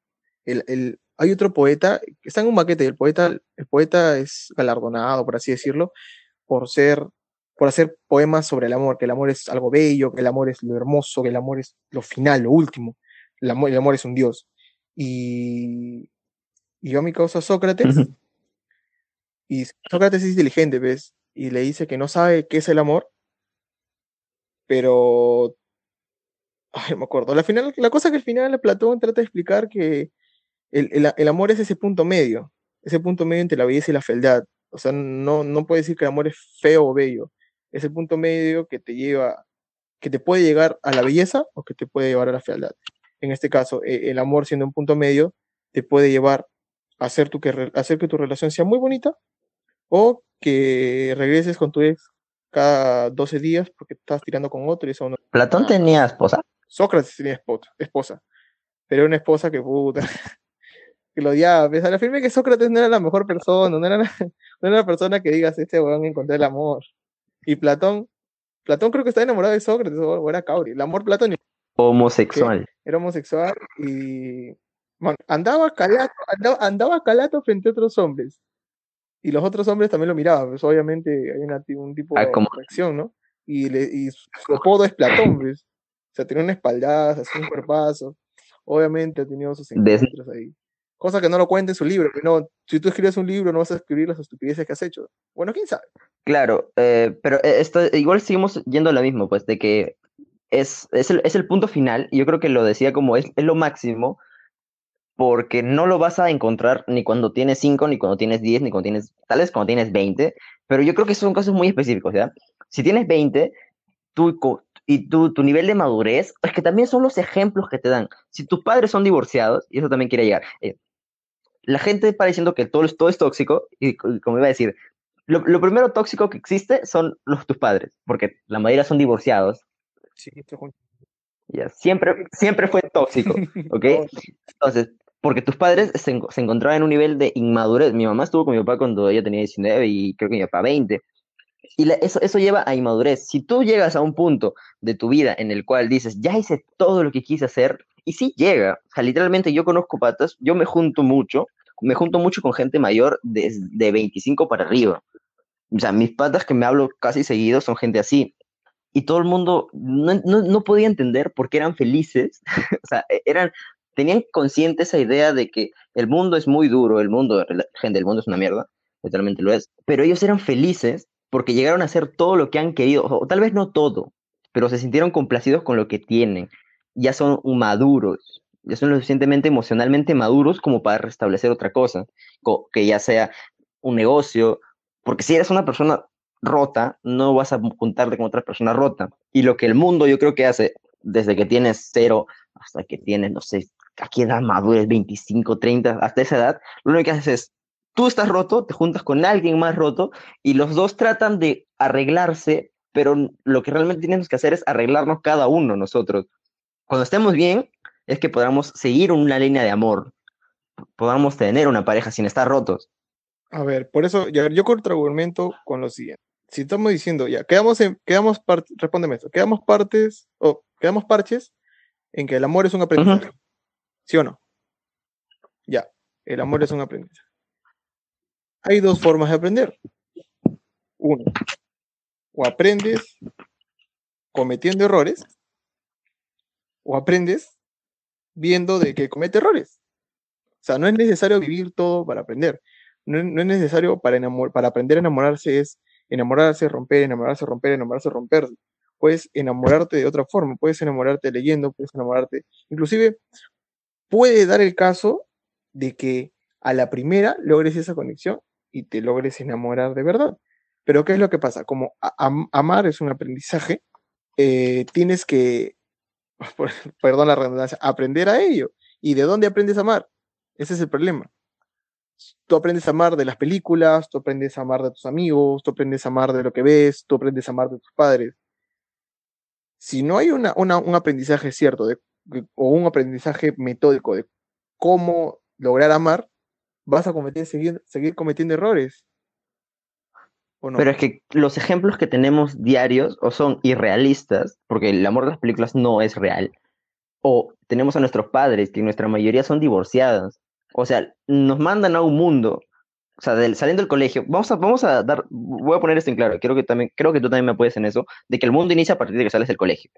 [0.44, 5.24] el, el hay otro poeta, está en un maquete, el poeta, el poeta es galardonado,
[5.24, 5.92] por así decirlo,
[6.46, 7.04] por ser,
[7.58, 10.50] por hacer poemas sobre el amor, que el amor es algo bello, que el amor
[10.50, 12.96] es lo hermoso, que el amor es lo final, lo último.
[13.40, 14.48] El amor, el amor es un dios.
[14.96, 16.10] Y,
[16.82, 17.96] y yo a mi causa Sócrates,
[19.48, 21.14] y Sócrates es inteligente, ¿ves?
[21.34, 23.08] Y le dice que no sabe qué es el amor,
[24.66, 25.54] pero...
[26.72, 27.34] Ay, me acuerdo.
[27.34, 30.10] La, final, la cosa que al final Platón trata de explicar que
[30.72, 33.94] el, el- el amor es ese punto medio, ese punto medio entre la belleza y
[33.94, 34.44] la fealdad.
[34.70, 37.32] O sea, no, no puede decir que el amor es feo o bello.
[37.72, 39.44] Es el punto medio que te lleva,
[40.00, 42.72] que te puede llegar a la belleza o que te puede llevar a la fealdad.
[43.20, 45.34] En este caso, e- el amor siendo un punto medio,
[45.72, 46.46] te puede llevar
[46.98, 49.12] a hacer, tu que, hacer que tu relación sea muy bonita
[49.88, 52.10] o que regreses con tu ex
[52.50, 55.16] cada 12 días porque estás tirando con otro y eso no...
[55.30, 56.40] Platón tenía esposa.
[56.66, 58.22] Sócrates tenía esposa, esposa
[58.86, 60.00] pero era una esposa que puta,
[61.14, 61.68] que lo odiaba.
[61.68, 64.10] Pues, a la firme que Sócrates no era la mejor persona, no era, la-
[64.62, 66.82] no era la persona que digas, este weón encontré el amor.
[67.48, 68.06] Y Platón,
[68.62, 70.72] Platón creo que está enamorado de Sócrates, o, era Cauri.
[70.72, 71.42] El amor platónico,
[71.76, 72.66] Homosexual.
[72.84, 74.50] era homosexual y
[75.00, 78.38] bueno, andaba calato, andaba, andaba calato frente a otros hombres.
[79.22, 82.32] Y los otros hombres también lo miraban, pues obviamente hay una, un tipo Ah, de
[82.56, 83.14] reacción, ¿no?
[83.46, 85.62] Y, le, y su su apodo es Platón, pues.
[85.62, 88.14] O sea, tenía una espaldaza, así un cuerpazo.
[88.66, 90.52] Obviamente ha tenido sus Des- encuentros ahí.
[90.98, 92.10] Cosa que no lo cuenta en su libro.
[92.24, 95.08] No, si tú escribes un libro, no vas a escribir las estupideces que has hecho.
[95.34, 95.84] Bueno, quién sabe.
[96.24, 99.96] Claro, eh, pero eh, esto, igual seguimos yendo a lo mismo, pues, de que
[100.50, 103.26] es, es, el, es el punto final, y yo creo que lo decía como es,
[103.36, 104.18] es lo máximo,
[105.16, 108.70] porque no lo vas a encontrar ni cuando tienes 5, ni cuando tienes 10, ni
[108.70, 110.34] cuando tienes, tal vez cuando tienes 20,
[110.66, 112.32] pero yo creo que son casos muy específicos, ¿ya?
[112.68, 113.52] Si tienes 20,
[114.14, 114.38] tú,
[114.86, 118.08] y tu, tu nivel de madurez, es que también son los ejemplos que te dan.
[118.30, 120.76] Si tus padres son divorciados, y eso también quiere llegar, eh,
[121.62, 124.48] la gente para diciendo que todo, es- todo es tóxico, y co- como iba a
[124.48, 124.74] decir,
[125.26, 129.60] lo, lo primero tóxico que existe son los, tus padres, porque la mayoría son divorciados.
[130.14, 130.58] Sí, estoy
[131.48, 133.34] Ya, siempre, siempre fue tóxico,
[133.70, 133.84] ¿ok?
[134.48, 134.90] Entonces,
[135.20, 137.92] porque tus padres se, se encontraban en un nivel de inmadurez.
[137.92, 140.62] Mi mamá estuvo con mi papá cuando ella tenía 19 y creo que mi papá
[140.62, 141.02] 20.
[141.76, 143.28] Y la- eso, eso lleva a inmadurez.
[143.28, 146.64] Si tú llegas a un punto de tu vida en el cual dices, ya hice
[146.76, 150.54] todo lo que quise hacer, y sí llega, o sea, literalmente yo conozco patas, yo
[150.54, 151.46] me junto mucho,
[151.82, 155.02] me junto mucho con gente mayor de, de 25 para arriba.
[155.70, 158.34] O sea, mis patas que me hablo casi seguido son gente así.
[158.94, 162.40] Y todo el mundo no, no, no podía entender por qué eran felices.
[162.82, 163.52] o sea, e- eran,
[163.94, 167.44] tenían consciente esa idea de que el mundo es muy duro, el mundo,
[167.74, 168.70] gente, el mundo es una mierda,
[169.02, 169.68] literalmente lo es.
[169.84, 173.40] Pero ellos eran felices porque llegaron a hacer todo lo que han querido, o tal
[173.40, 174.14] vez no todo,
[174.52, 176.48] pero se sintieron complacidos con lo que tienen.
[177.00, 182.06] Ya son maduros, ya son lo suficientemente emocionalmente maduros como para restablecer otra cosa,
[182.42, 183.30] co- que ya sea
[183.80, 184.60] un negocio,
[185.04, 186.04] porque si eres una persona
[186.42, 189.10] rota, no vas a juntarte con otra persona rota.
[189.32, 192.98] Y lo que el mundo yo creo que hace, desde que tienes cero hasta que
[192.98, 193.68] tienes, no sé,
[194.00, 197.52] a qué edad madures, 25, 30, hasta esa edad, lo único que haces es,
[197.94, 200.10] tú estás roto, te juntas con alguien más roto
[200.42, 205.20] y los dos tratan de arreglarse, pero lo que realmente tenemos que hacer es arreglarnos
[205.22, 206.26] cada uno nosotros.
[206.88, 207.70] Cuando estemos bien,
[208.06, 210.14] es que podamos seguir una línea de amor,
[210.96, 212.90] podamos tener una pareja sin estar rotos.
[213.50, 216.20] A ver, por eso ya, yo contraargumento con lo siguiente.
[216.48, 221.52] Si estamos diciendo, ya, quedamos en, quedamos par- respóndeme esto, quedamos partes, o quedamos parches
[222.12, 223.30] en que el amor es un aprendizaje.
[224.04, 224.40] ¿Sí o no?
[225.66, 225.86] Ya,
[226.24, 227.28] el amor es un aprendizaje.
[228.62, 229.78] Hay dos formas de aprender.
[230.96, 231.24] Uno,
[232.32, 233.18] o aprendes
[234.32, 235.22] cometiendo errores,
[236.84, 237.56] o aprendes
[238.34, 239.80] viendo de que comete errores.
[240.60, 242.60] O sea, no es necesario vivir todo para aprender.
[243.06, 244.20] No, es- necesario para,
[244.52, 245.78] para aprender a enamorarse es
[246.10, 248.48] enamorarse, romper, enamorarse, romper, enamorarse, romper.
[248.98, 252.44] Puedes enamorarte de otra forma, puedes enamorarte leyendo, puedes enamorarte.
[252.70, 253.18] Inclusive
[254.08, 255.26] puede dar el caso
[255.72, 258.40] de que a la primera logres esa conexión
[258.72, 260.36] y te logres enamorar de verdad.
[260.84, 261.64] Pero ¿qué es lo que pasa?
[261.64, 261.94] Como
[262.52, 263.82] amar es un aprendizaje,
[264.38, 265.76] eh, tienes que,
[267.02, 268.72] perdón la redundancia, aprender a ello.
[269.00, 270.08] ¿Y de dónde aprendes a amar?
[270.56, 271.30] Ese es el problema.
[272.46, 275.70] Tú aprendes a amar de las películas, tú aprendes a amar de tus amigos, tú
[275.70, 278.34] aprendes a amar de lo que ves, tú aprendes a amar de tus padres.
[279.78, 281.86] Si no hay una, un aprendizaje cierto
[282.54, 284.26] o un aprendizaje metódico de
[284.76, 286.28] cómo lograr amar,
[286.84, 289.04] vas a cometer, seguir, seguir cometiendo errores.
[290.78, 295.30] Pero es que los ejemplos que tenemos diarios o son irrealistas, porque el amor de
[295.30, 296.50] las películas no es real,
[297.22, 300.40] o tenemos a nuestros padres, que en nuestra mayoría son divorciados.
[300.74, 302.60] O sea, nos mandan a un mundo,
[303.16, 306.10] o sea, del- saliendo del colegio, vamos a, vamos a dar, voy a poner esto
[306.10, 308.46] en claro, creo que, también, creo que tú también me apoyas en eso, de que
[308.46, 309.90] el mundo inicia a partir de que sales del colegio.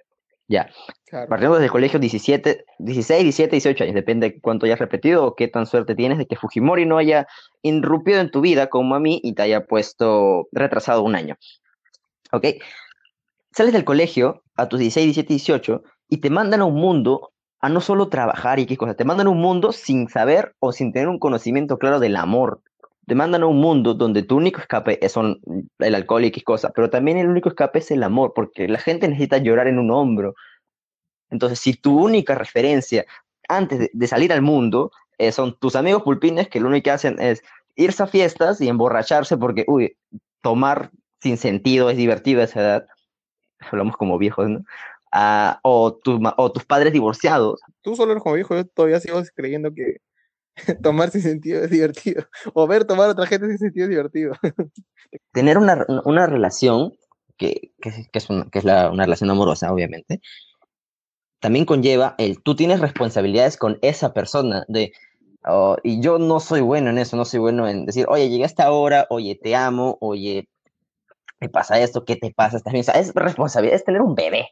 [0.50, 0.68] Ya,
[1.06, 1.28] Claro.
[1.28, 5.36] partiendo desde el colegio 17, 16, 17, 18 años, depende de cuánto hayas repetido o
[5.36, 7.28] qué tan suerte tienes de que Fujimori no haya
[7.62, 11.36] irrumpido en tu vida como a mí y te haya puesto retrasado un año.
[12.32, 12.46] ¿Ok?
[13.52, 17.68] Sales del colegio a tus 16, 17, 18 y te mandan a un mundo a
[17.68, 20.92] no solo trabajar y qué cosa, te mandan a un mundo sin saber o sin
[20.92, 22.60] tener un conocimiento claro del amor.
[23.10, 25.40] Te mandan a un mundo donde tu único escape es son
[25.80, 28.78] el alcohol y X cosa, pero también el único escape es el amor, porque la
[28.78, 30.36] gente necesita llorar en un hombro.
[31.28, 33.04] Entonces, si tu única referencia
[33.48, 37.20] antes de, salir al mundo eh, son tus amigos pulpines que lo único que hacen
[37.20, 37.42] es
[37.74, 39.96] irse a fiestas y emborracharse porque, uy,
[40.40, 42.86] tomar sin sentido es divertido a esa edad.
[43.58, 44.60] Hablamos como viejos, ¿no?
[45.10, 45.98] Ah, o,
[46.36, 47.60] o tus padres divorciados.
[47.82, 49.96] Tú solo eres como viejo, yo todavía sigo creyendo que
[50.82, 52.24] tomar sin sentido es divertido.
[52.54, 54.32] O ver tomar a otra gente sin sentido es divertido.
[55.32, 56.92] Tener una, una relación,
[57.36, 60.20] que, que, es- una, la- una relación amorosa, obviamente,
[61.40, 64.92] también conlleva el tú tienes responsabilidades con esa persona de
[65.46, 68.42] oh, y yo no soy bueno en eso, no soy bueno en decir, oye, llegué
[68.42, 70.48] a esta hora, oye, te amo, oye,
[71.40, 72.58] me pasa esto, ¿qué te pasa?
[72.58, 72.84] ¿Estás bien?
[72.86, 74.02] O es responsabilidad, es tener.
[74.02, 74.48] Un bebé,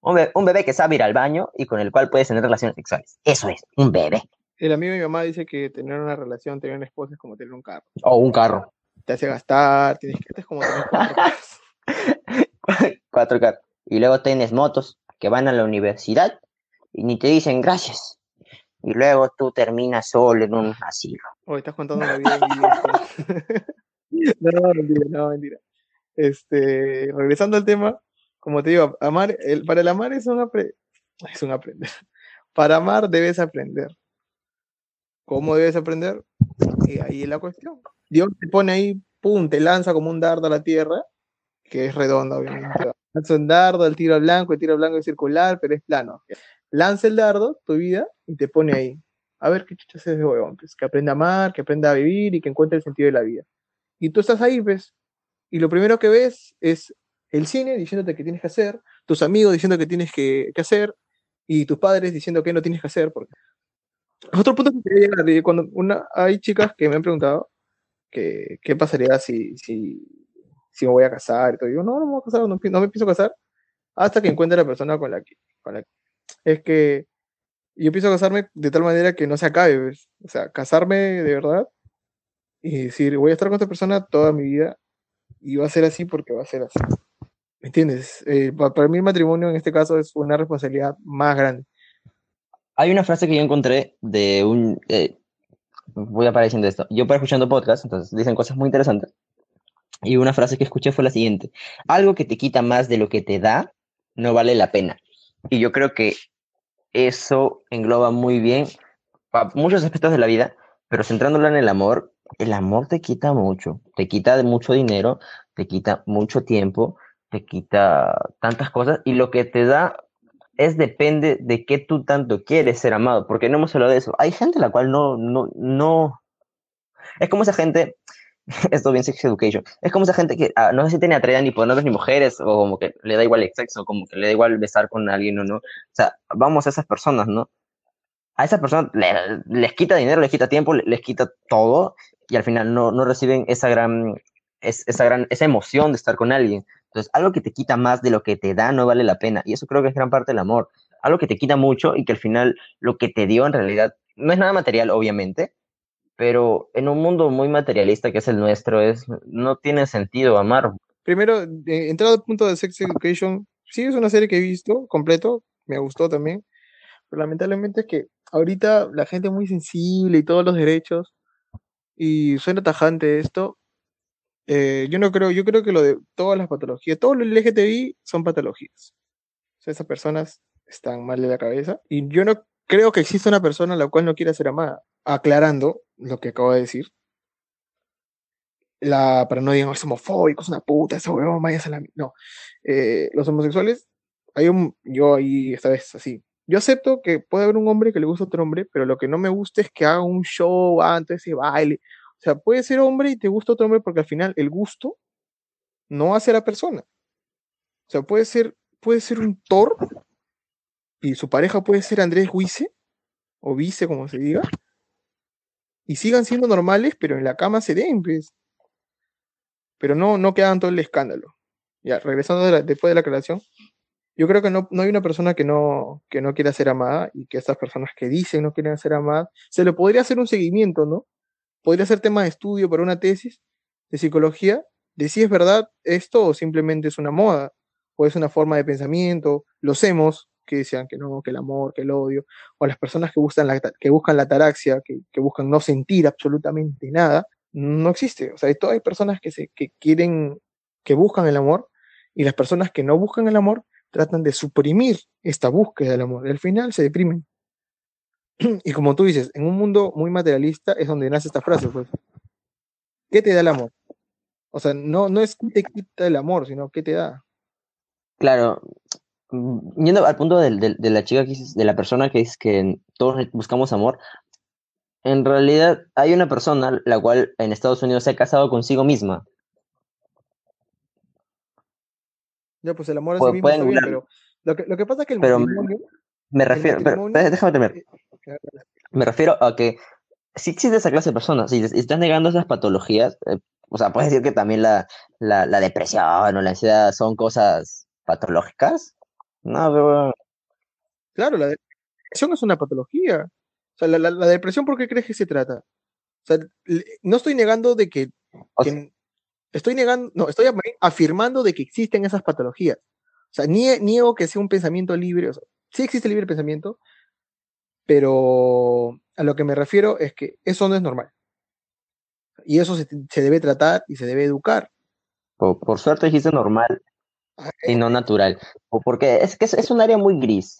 [0.00, 3.18] un bebé que sabe ir al baño y con el cual puedes tener relaciones sexuales.
[3.24, 4.22] Eso es, un bebé.
[4.58, 7.36] El amigo de mi mamá dice que tener una relación, tener una esposa es como
[7.36, 7.84] tener un carro.
[8.02, 8.72] O un carro.
[9.04, 10.40] Te hace gastar, tienes que...
[10.40, 11.60] Es como tener cuatro carros.
[13.10, 13.60] Cuatro carros.
[13.84, 16.40] Y luego tienes motos que van a la universidad
[16.92, 18.18] y ni te dicen gracias.
[18.82, 21.22] Y luego tú terminas solo en un asilo.
[21.44, 23.66] O estás contando la vida viejo.
[24.40, 25.58] no, mentira, no, mentira.
[26.16, 28.00] Este, regresando al tema,
[28.40, 30.74] como te digo, amar, el, para el amar es un, apre-
[31.32, 31.90] es un aprender.
[32.52, 33.96] Para amar debes aprender.
[35.26, 36.22] ¿Cómo debes aprender?
[36.86, 37.80] Y ahí es la cuestión.
[38.08, 41.02] Dios te pone ahí, pum, te lanza como un dardo a la tierra,
[41.64, 42.92] que es redonda, obviamente.
[43.12, 46.22] Lanza un dardo, el tiro blanco, el tiro blanco es circular, pero es plano.
[46.70, 49.02] Lanza el dardo, tu vida, y te pone ahí.
[49.40, 51.94] A ver qué chucha es ese huevón, pues, que aprenda a amar, que aprenda a
[51.94, 53.42] vivir y que encuentre el sentido de la vida.
[53.98, 54.94] Y tú estás ahí, pues,
[55.50, 56.94] y lo primero que ves es
[57.30, 60.94] el cine diciéndote que tienes que hacer, tus amigos diciendo que tienes que, que hacer,
[61.48, 63.12] y tus padres diciendo que no tienes que hacer.
[63.12, 63.32] Porque...
[64.32, 67.48] Otro punto que quería llegar, cuando una, hay chicas que me han preguntado
[68.10, 70.02] que, qué pasaría si, si,
[70.72, 71.70] si me voy a casar y todo.
[71.70, 73.34] Yo, no, no me voy a casar, no, no me pienso casar
[73.96, 75.88] hasta que encuentre la persona con la que, con la que-
[76.44, 77.06] Es que
[77.76, 80.08] yo pienso casarme de tal manera que no se acabe, ¿ves?
[80.24, 81.68] O sea, casarme de verdad
[82.62, 84.76] y decir, voy a estar con esta persona toda mi vida
[85.40, 86.78] y va a ser así porque va a ser así.
[87.60, 88.24] ¿Me entiendes?
[88.26, 91.64] Eh, pa- para mí el matrimonio en este caso es una responsabilidad más grande.
[92.76, 94.80] Hay una frase que yo encontré de un...
[94.88, 95.18] eh,
[95.94, 96.86] voy a parar diciendo esto.
[96.90, 99.14] Yo para escuchando podcast, entonces dicen cosas muy interesantes.
[100.02, 101.50] Y una frase que escuché fue la siguiente.
[101.88, 103.72] Algo que te quita más de lo que te da,
[104.14, 104.98] no vale la pena.
[105.48, 106.16] Y yo creo que
[106.92, 108.66] eso engloba muy bien
[109.32, 110.54] a muchos aspectos de la vida,
[110.88, 113.80] pero centrándolo en el amor, el amor te quita mucho.
[113.96, 115.18] Te quita mucho dinero,
[115.54, 116.96] te quita mucho tiempo,
[117.30, 119.00] te quita tantas cosas.
[119.04, 120.05] Y lo que te da
[120.58, 124.14] es depende de qué tú tanto quieres ser amado, porque no hemos hablado de eso.
[124.18, 126.20] Hay gente la cual no, no, no.
[127.20, 127.96] Es como esa gente,
[128.70, 131.50] esto bien sex education, es como esa gente que ah, no si tiene atraída ni
[131.50, 134.26] por hombres ni mujeres, o como que le da igual el sexo, como que le
[134.26, 135.56] da igual besar con alguien o no.
[135.56, 137.50] O sea, vamos a esas personas, ¿no?
[138.36, 141.96] A esas personas le- les quita dinero, les quita tiempo, le- les quita todo,
[142.28, 144.14] y al final no, no reciben esa gran,
[144.60, 146.66] es- esa gran, esa emoción de estar con alguien.
[146.96, 149.42] Entonces, algo que te quita más de lo que te da no vale la pena.
[149.44, 150.70] Y eso creo que es gran parte del amor.
[151.02, 153.92] Algo que te quita mucho y que al final lo que te dio en realidad
[154.16, 155.52] no es nada material, obviamente,
[156.16, 160.72] pero en un mundo muy materialista que es el nuestro, es, no tiene sentido amar.
[161.02, 164.86] Primero, eh, entrado al punto de Sex Education, sí es una serie que he visto
[164.86, 166.46] completo, me gustó también,
[167.10, 171.12] pero lamentablemente es que ahorita la gente es muy sensible y todos los derechos,
[171.94, 173.58] y suena tajante esto.
[174.46, 177.96] Eh, yo no creo, yo creo que lo de todas las patologías, todo lo LGTBI
[178.02, 178.94] son patologías.
[179.60, 183.28] O sea, esas personas están mal de la cabeza, y yo no creo que exista
[183.28, 184.82] una persona a la cual no quiera ser amada.
[185.04, 186.86] Aclarando lo que acabo de decir,
[188.80, 191.80] la, para no digan, es homofóbico, es una puta, ese huevón, vayas a la...
[191.80, 191.88] mi-".
[191.94, 192.12] No,
[192.64, 193.86] eh, los homosexuales,
[194.34, 198.00] hay un, yo ahí esta vez así, yo acepto que puede haber un hombre que
[198.00, 200.22] le gusta a otro hombre, pero lo que no me gusta es que haga un
[200.22, 201.80] show antes, ese baile,
[202.18, 204.98] o sea, puede ser hombre y te gusta otro hombre porque al final el gusto
[205.88, 206.80] no hace a la persona.
[206.80, 209.76] O sea, puede ser, puede ser un Thor
[211.00, 212.72] y su pareja puede ser Andrés Guise,
[213.40, 214.42] o Vice, como se diga,
[215.86, 218.34] y sigan siendo normales, pero en la cama se den, pues.
[219.78, 221.36] Pero no, no quedan todo el escándalo.
[221.82, 223.40] Ya, regresando después de la aclaración,
[224.16, 227.10] yo creo que no, no hay una persona que no, que no quiera ser amada
[227.14, 230.26] y que estas personas que dicen no quieren ser amadas, se le podría hacer un
[230.26, 231.06] seguimiento, ¿no?
[231.66, 233.40] Podría ser tema de estudio para una tesis
[233.90, 234.62] de psicología,
[234.94, 237.50] de si es verdad esto o simplemente es una moda,
[237.96, 241.72] o es una forma de pensamiento, los hemos, que decían que no, que el amor,
[241.74, 242.24] que el odio,
[242.58, 244.16] o las personas que buscan la, que buscan
[244.84, 248.30] que, que buscan no sentir absolutamente nada, no existe.
[248.30, 250.38] O sea, hay, hay personas que, se, que quieren,
[250.84, 251.68] que buscan el amor,
[252.14, 256.28] y las personas que no buscan el amor tratan de suprimir esta búsqueda del amor.
[256.28, 257.26] Al final se deprimen.
[258.64, 261.88] Y como tú dices, en un mundo muy materialista es donde nace esta frase, pues.
[263.10, 263.72] ¿Qué te da el amor?
[264.50, 267.24] O sea, no, no es qué te quita el amor, sino qué te da.
[268.18, 268.62] Claro,
[269.30, 272.80] yendo al punto del- de, la chica que dices, de la persona que dice que
[272.98, 273.98] todos buscamos amor,
[275.04, 279.24] en realidad hay una persona la cual en Estados Unidos se ha casado consigo misma.
[282.62, 284.08] Ya, pues el amor Pu- sí mismo bien, pero
[284.44, 285.78] lo que, lo que pasa es que el Pero- matrimonio...
[286.30, 287.74] Me el refiero, pero, eh, déjame terminar.
[288.90, 289.76] Me refiero a que
[290.34, 294.10] si existe esa clase de personas, si estás negando esas patologías, eh, o sea, puedes
[294.10, 294.86] decir que también la,
[295.18, 298.94] la, la depresión o la ansiedad son cosas patológicas.
[299.42, 300.12] No, pero
[301.14, 303.24] Claro, la depresión es una patología.
[303.24, 305.56] O sea, la, la- la depresión, ¿por qué crees que se trata?
[305.58, 306.38] O sea,
[307.02, 308.08] no estoy negando de que,
[308.54, 308.72] o sea,
[309.52, 312.78] estoy negando, no, estoy af- afirmando de que existen esas patologías.
[312.78, 316.78] O sea, nie- niego que sea un pensamiento libre, o sea, sí existe libre pensamiento,
[317.86, 321.10] pero a lo que me refiero es que eso no es normal.
[322.44, 324.70] Y eso se, se debe tratar y se debe educar.
[325.36, 326.82] por, por suerte dijiste normal
[327.38, 328.38] Ah, y no natural.
[328.70, 330.58] O porque es que es, es un área muy gris.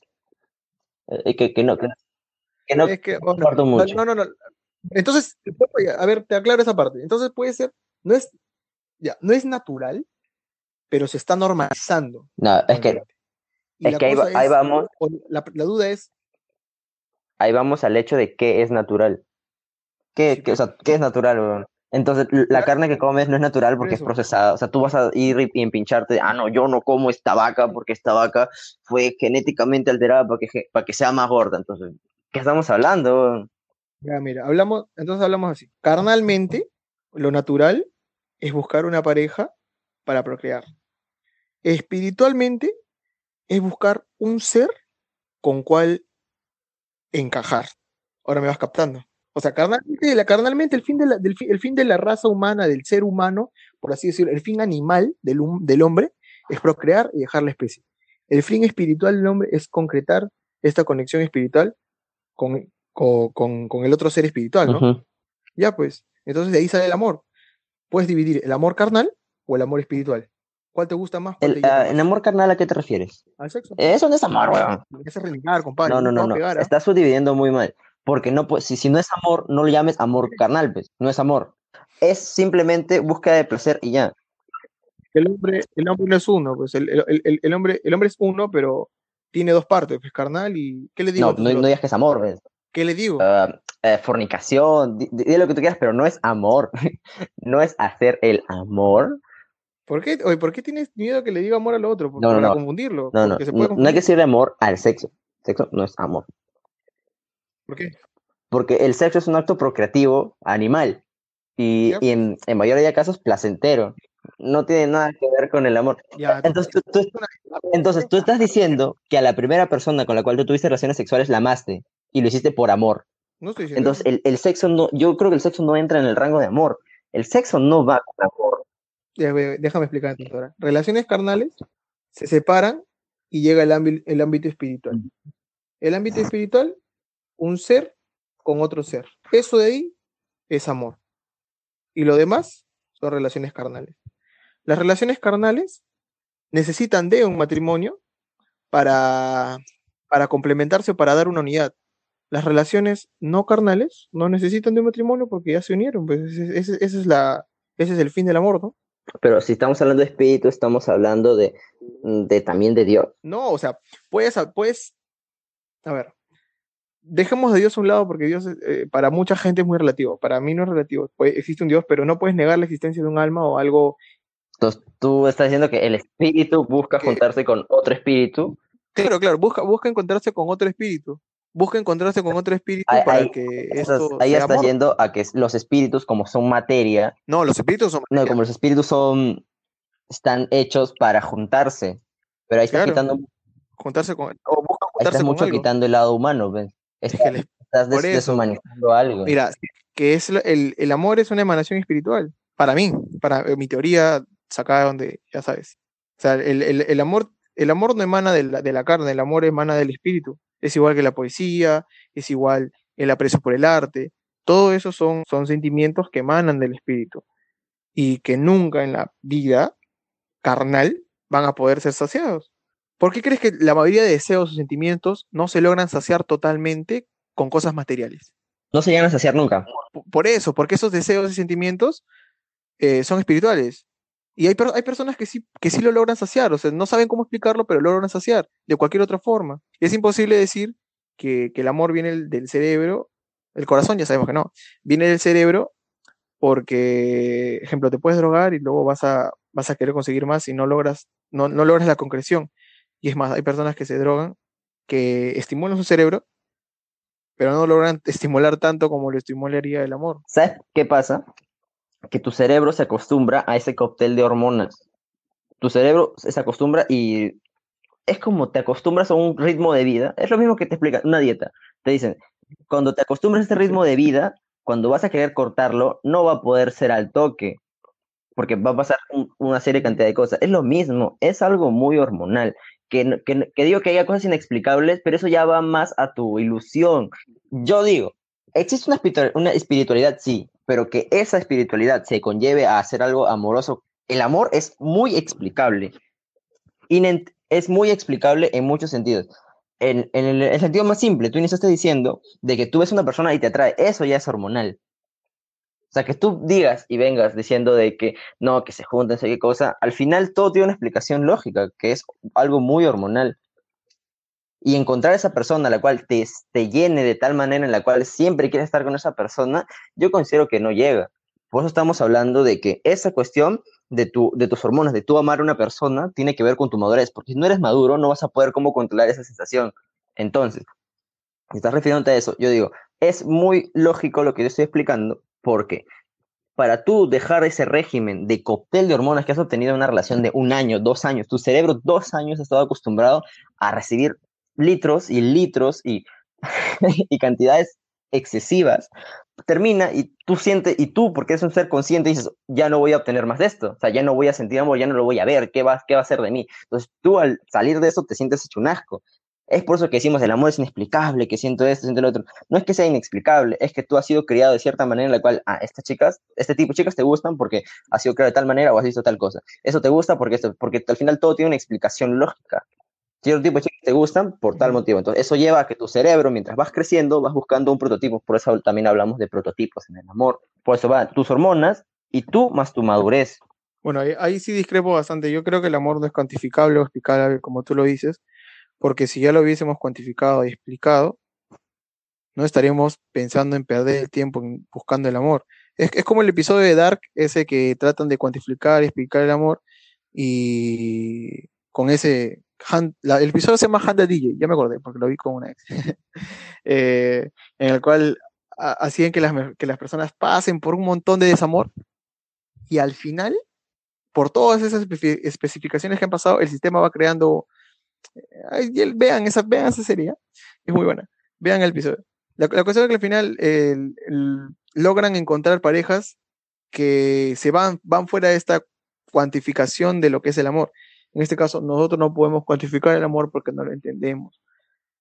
[1.06, 1.88] eh, que, que no, que,
[2.66, 3.94] que no es que, oh, no, mucho.
[3.94, 4.26] no, no, no.
[4.90, 5.38] Entonces,
[5.98, 7.00] a ver, te aclaro esa parte.
[7.00, 7.72] Entonces puede ser,
[8.02, 8.30] no es,
[8.98, 10.06] ya, no es natural,
[10.90, 12.28] pero se está normalizando.
[12.36, 13.02] No, es que,
[13.80, 14.86] es que ahí, ahí es- vamos,
[15.30, 16.12] la, la duda es,
[17.38, 19.22] ahí vamos al hecho de qué es natural.
[20.14, 21.66] ¿Qué, Sí, qué- o sea, ¿qué es natural, weón?
[21.92, 24.54] Entonces, la carne que comes no es natural porque es procesada.
[24.54, 27.72] O sea, tú vas a ir y empincharte, ah, no, yo no como esta vaca
[27.72, 28.48] porque esta vaca
[28.82, 31.56] fue genéticamente alterada para que, ge- para que sea más gorda.
[31.58, 31.92] Entonces,
[32.32, 33.48] ¿qué estamos hablando?
[34.00, 35.70] ya, mira, hablamos, entonces hablamos así.
[35.80, 36.68] Carnalmente,
[37.12, 37.86] lo natural
[38.40, 39.52] es buscar una pareja
[40.04, 40.64] para procrear.
[41.62, 42.74] Espiritualmente
[43.48, 44.68] es buscar un ser
[45.40, 46.04] con cual
[47.20, 47.66] encajar.
[48.24, 49.04] Ahora me vas captando.
[49.32, 52.26] O sea, carnalmente, la, carnalmente el, fin de la, del el fin de la raza
[52.28, 56.12] humana, del ser humano, por así decirlo, el fin animal del, del hombre
[56.48, 57.82] es procrear y dejar la especie.
[58.28, 60.28] El fin espiritual del hombre es concretar
[60.62, 61.76] esta conexión espiritual
[62.34, 65.04] con, con, con- el otro ser espiritual, ¿no?
[65.54, 66.04] Ya, pues.
[66.24, 67.22] Entonces de ahí sale el amor.
[67.88, 69.12] Puedes dividir el amor carnal
[69.46, 70.28] o el amor espiritual.
[70.76, 71.36] ¿Cuál te gusta más?
[71.38, 71.90] ¿Cuál El, ah, más?
[71.90, 73.24] ¿En amor carnal a qué te refieres?
[73.38, 73.74] Al sexo.
[73.78, 74.82] Eso no es amor, weón.
[74.90, 75.94] Me hace renegar, compadre.
[75.94, 76.34] No, no, no, no.
[76.34, 76.60] pegar, ¿ah?
[76.60, 77.74] Estás subdividiendo muy mal.
[78.04, 80.90] Porque no, pu- si, si no es amor, no lo llames amor carnal, pues.
[80.98, 81.54] No es amor.
[82.02, 84.12] Es simplemente búsqueda de placer y ya.
[85.14, 88.16] El hombre, el hombre no es uno, pues el, el- el- hombre, el hombre es
[88.18, 88.90] uno, pero
[89.30, 91.32] tiene dos partes, pues carnal y ¿qué le digo?
[91.32, 92.38] No, no, no digas que es amor, ¿ves?
[92.70, 93.16] ¿Qué le digo?
[93.22, 93.48] Ah,
[93.82, 96.70] eh, fornicación, di, di lo que tú quieras, pero no es amor.
[97.38, 99.18] no es hacer el amor.
[99.86, 102.10] ¿Por qué, oye, ¿por qué tienes miedo que le diga amor al otro?
[102.10, 102.54] Por- No, no, para no.
[102.54, 103.10] confundirlo.
[103.14, 105.10] No, no, se puede no, no hay que decirle amor al sexo.
[105.44, 106.24] Sexo no es amor.
[107.66, 107.90] ¿Por qué?
[108.48, 111.02] Porque el sexo es un acto procreativo animal.
[111.56, 113.94] Y, en, en mayoría de casos placentero.
[114.38, 116.02] No tiene nada que ver con el amor.
[116.18, 117.08] Ya, Entonces tú, tú-
[117.72, 120.96] entonces tú estás diciendo que a la primera persona con la cual tú tuviste relaciones
[120.96, 123.06] sexuales la amaste y lo hiciste por amor.
[123.40, 126.00] no estoy diciendo Entonces el, el sexo no, yo creo que el sexo no entra
[126.00, 126.80] en el rango de amor.
[127.12, 128.65] El sexo no va con amor.
[129.16, 130.54] Déjame explicar ahora.
[130.58, 131.54] Relaciones carnales
[132.10, 132.82] se separan
[133.30, 135.00] y llega el, ámbito, el ámbito espiritual.
[135.80, 136.76] El ámbito espiritual,
[137.36, 137.96] un ser
[138.42, 139.06] con otro ser.
[139.32, 139.96] Eso de ahí
[140.48, 140.98] es amor.
[141.94, 143.94] Y lo demás son relaciones carnales.
[144.64, 145.82] Las relaciones carnales
[146.52, 148.00] necesitan de un matrimonio
[148.70, 149.58] para,
[150.08, 151.74] para complementarse o para dar una unidad.
[152.30, 156.06] Las relaciones no carnales no necesitan de un matrimonio porque ya se unieron.
[156.06, 157.46] Pues ese, ese- ese es, la,
[157.78, 158.76] ese es el fin del amor, ¿no?
[159.20, 161.54] Pero si estamos hablando de espíritu, estamos hablando de,
[162.02, 163.06] de también de Dios.
[163.22, 163.78] No, o sea,
[164.10, 164.94] puedes, puedes,
[165.84, 166.12] a ver,
[167.02, 170.18] dejemos a Dios a un lado porque Dios eh, para mucha gente es muy relativo,
[170.18, 173.02] para mí no es relativo, Puede- existe un Dios, pero no puedes negar la existencia
[173.02, 173.96] de un alma o algo,
[174.54, 178.58] Entonces tú estás diciendo que el espíritu busca Que- juntarse con otro espíritu.
[178.92, 181.20] claro, claro, busca, busca encontrarse con otro espíritu,
[181.56, 185.10] busca encontrarse con otro espíritu Ahí- para ahí- que Estás- esto ahí estás yendo a
[185.10, 189.44] que los espíritus, como son materia, No, los espíritus son no, como los espíritus son,
[190.10, 191.98] están hechos para juntarse,
[192.46, 192.92] pero ahí estás Claro.
[192.92, 193.28] quitando,
[193.76, 195.56] juntarse con o buscan ahí juntarse estás con mucho algo.
[195.56, 196.72] quitando el lado humano, ¿ves?
[197.00, 199.24] Es Estás, que el- estás des- deshumanizando algo.
[199.24, 199.50] Mira,
[199.94, 202.34] que es el, el amor es una emanación espiritual.
[202.54, 202.92] Para mí,
[203.22, 205.78] para eh, mi teoría sacada de donde, ya sabes.
[206.18, 209.10] O sea, el, el- el amor, el amor no emana de la, de la carne,
[209.10, 210.38] el amor emana del espíritu.
[210.60, 214.12] Es igual que la poesía, es igual el aprecio por el arte.
[214.44, 217.24] Todo eso son, son sentimientos que emanan del espíritu
[217.94, 219.76] y que nunca en la vida
[220.42, 222.52] carnal van a poder ser saciados.
[222.98, 227.06] ¿Por qué crees que la mayoría de deseos o sentimientos no se logran saciar totalmente
[227.34, 228.32] con cosas materiales?
[228.72, 229.66] No se llegan a saciar nunca.
[230.10, 232.04] Por eso, porque esos deseos y sentimientos
[232.78, 233.86] eh, son espirituales.
[234.36, 237.08] Y hay, hay personas que sí, que sí lo logran saciar, o sea, no saben
[237.08, 239.60] cómo explicarlo, pero lo logran saciar de cualquier otra forma.
[239.80, 240.74] Y es imposible decir
[241.16, 243.10] que, que el amor viene del- del cerebro,
[243.54, 244.52] el corazón ya sabemos que no,
[244.84, 245.72] viene del cerebro
[246.38, 250.54] porque, ejemplo, te puedes drogar y luego vas a, vas a querer conseguir más y
[250.54, 252.50] no logras, no, no logras la concreción.
[253.00, 254.34] Y es más, hay personas que se drogan,
[254.86, 256.24] que estimulan su cerebro,
[257.36, 260.20] pero no logran estimular tanto como lo estimularía el amor.
[260.26, 261.24] ¿Sabes qué pasa?
[262.10, 264.88] Que tu cerebro se acostumbra a ese cóctel de hormonas.
[265.58, 267.40] Tu cerebro se acostumbra y
[268.06, 270.14] es como te acostumbras a un ritmo de vida.
[270.16, 271.52] Es lo mismo que te explica una dieta.
[271.82, 272.16] Te dicen,
[272.68, 274.34] cuando te acostumbras a este ritmo de vida,
[274.64, 277.56] cuando vas a querer cortarlo, no va a poder ser al toque,
[278.34, 280.38] porque va a pasar un- una serie de cantidad de cosas.
[280.42, 282.54] Es lo mismo, es algo muy hormonal.
[282.88, 286.38] Que, que, que digo que haya cosas inexplicables, pero eso ya va más a tu
[286.38, 287.10] ilusión.
[287.50, 288.12] Yo digo,
[288.54, 288.90] existe
[289.34, 293.84] una espiritualidad, sí, pero que esa espiritualidad se conlleve a hacer algo amoroso.
[294.08, 295.92] El amor es muy explicable.
[296.88, 299.28] Inent- es muy explicable en muchos sentidos.
[299.78, 303.38] En, el sentido más simple, tú iniciaste diciendo de que tú ves una persona y
[303.38, 303.74] te atrae.
[303.78, 304.78] Eso ya es hormonal.
[305.88, 309.28] O sea, que tú digas y vengas diciendo de que no, que se junten, sé
[309.28, 312.04] qué cosa, al final todo tiene una explicación lógica, que es
[312.34, 313.38] algo muy hormonal.
[314.60, 318.04] Y encontrar esa persona la cual te, te llene de tal manera en la cual
[318.04, 321.10] siempre quieres estar con esa persona, yo considero que no llega.
[321.50, 325.16] Por eso estamos hablando de que esa cuestión de, tu, de tus hormonas, de tú
[325.18, 327.98] amar a una persona, tiene que ver con tu madurez, porque si no eres maduro
[327.98, 329.72] no vas a poder cómo controlar esa sensación.
[330.16, 330.64] Entonces,
[331.52, 335.22] si estás refiriéndote a eso, yo digo, es muy lógico lo que yo estoy explicando,
[335.42, 335.86] porque
[336.56, 340.22] para tú dejar ese régimen de cóctel de hormonas que has obtenido en una relación
[340.22, 343.22] de un año, dos años, tu cerebro dos años ha estado acostumbrado
[343.58, 344.16] a recibir
[344.56, 346.04] litros y litros y,
[347.10, 347.76] y cantidades
[348.12, 348.88] excesivas,
[349.46, 352.92] termina y tú sientes, y tú, porque eres un ser consciente, dices, ya no voy
[352.92, 354.94] a obtener más de esto, o sea, ya no voy a sentir amor, ya no
[354.94, 356.46] lo voy a ver, ¿qué va, qué va a ser de mí?
[356.64, 359.02] Entonces tú al salir de eso te sientes hecho un asco.
[359.48, 362.24] Es por eso que decimos, el amor es inexplicable, que siento esto, siento lo otro.
[362.48, 365.12] No es que sea inexplicable, es que tú has sido criado de cierta manera en
[365.12, 368.30] la cual, ah, estas chicas, este tipo de chicas te gustan porque has sido criado
[368.30, 369.40] de tal manera o has visto tal cosa.
[369.62, 372.66] Eso te gusta porque, esto, porque al final todo tiene una explicación lógica.
[373.22, 374.98] Cierto tipo de chicas te gustan por tal motivo.
[374.98, 378.20] Entonces, eso lleva a que tu cerebro, mientras vas creciendo, vas buscando un prototipo.
[378.20, 380.40] Por eso también hablamos de prototipos en el amor.
[380.62, 383.38] Por eso van tus hormonas y tú más tu madurez.
[383.82, 385.30] Bueno, ahí, ahí sí discrepo bastante.
[385.32, 388.20] Yo creo que el amor no es cuantificable o explicable, como tú lo dices,
[388.78, 391.18] porque si ya lo hubiésemos cuantificado y explicado,
[392.34, 395.44] no estaríamos pensando en perder el tiempo en- buscando el amor.
[395.76, 399.30] Es, es como el episodio de Dark, ese que tratan de cuantificar y explicar el
[399.30, 399.62] amor,
[400.12, 402.42] y con ese.
[402.58, 405.34] Hunt- la- el episodio se llama the DJ, ya me acordé, porque lo vi con
[405.34, 405.64] una ex.
[406.64, 408.18] Eh, en el cual
[408.58, 411.70] ha- hacían que las, que las personas pasen por un montón de desamor,
[412.68, 413.36] y al final
[414.12, 417.46] por todas esas espe- especificaciones que han pasado, el sistema va creando.
[418.74, 420.14] El- vean, esa, vean esa serie, ¿eh?
[420.64, 421.08] es muy buena.
[421.38, 421.98] Vean el episodio.
[422.36, 426.16] La, la cuestión es que al final el- el- logran encontrar parejas
[426.70, 428.62] que se van, van fuera de esta
[429.12, 430.72] cuantificación de lo que es el amor.
[431.16, 434.38] En este caso, nosotros no podemos cuantificar el amor porque no lo entendemos.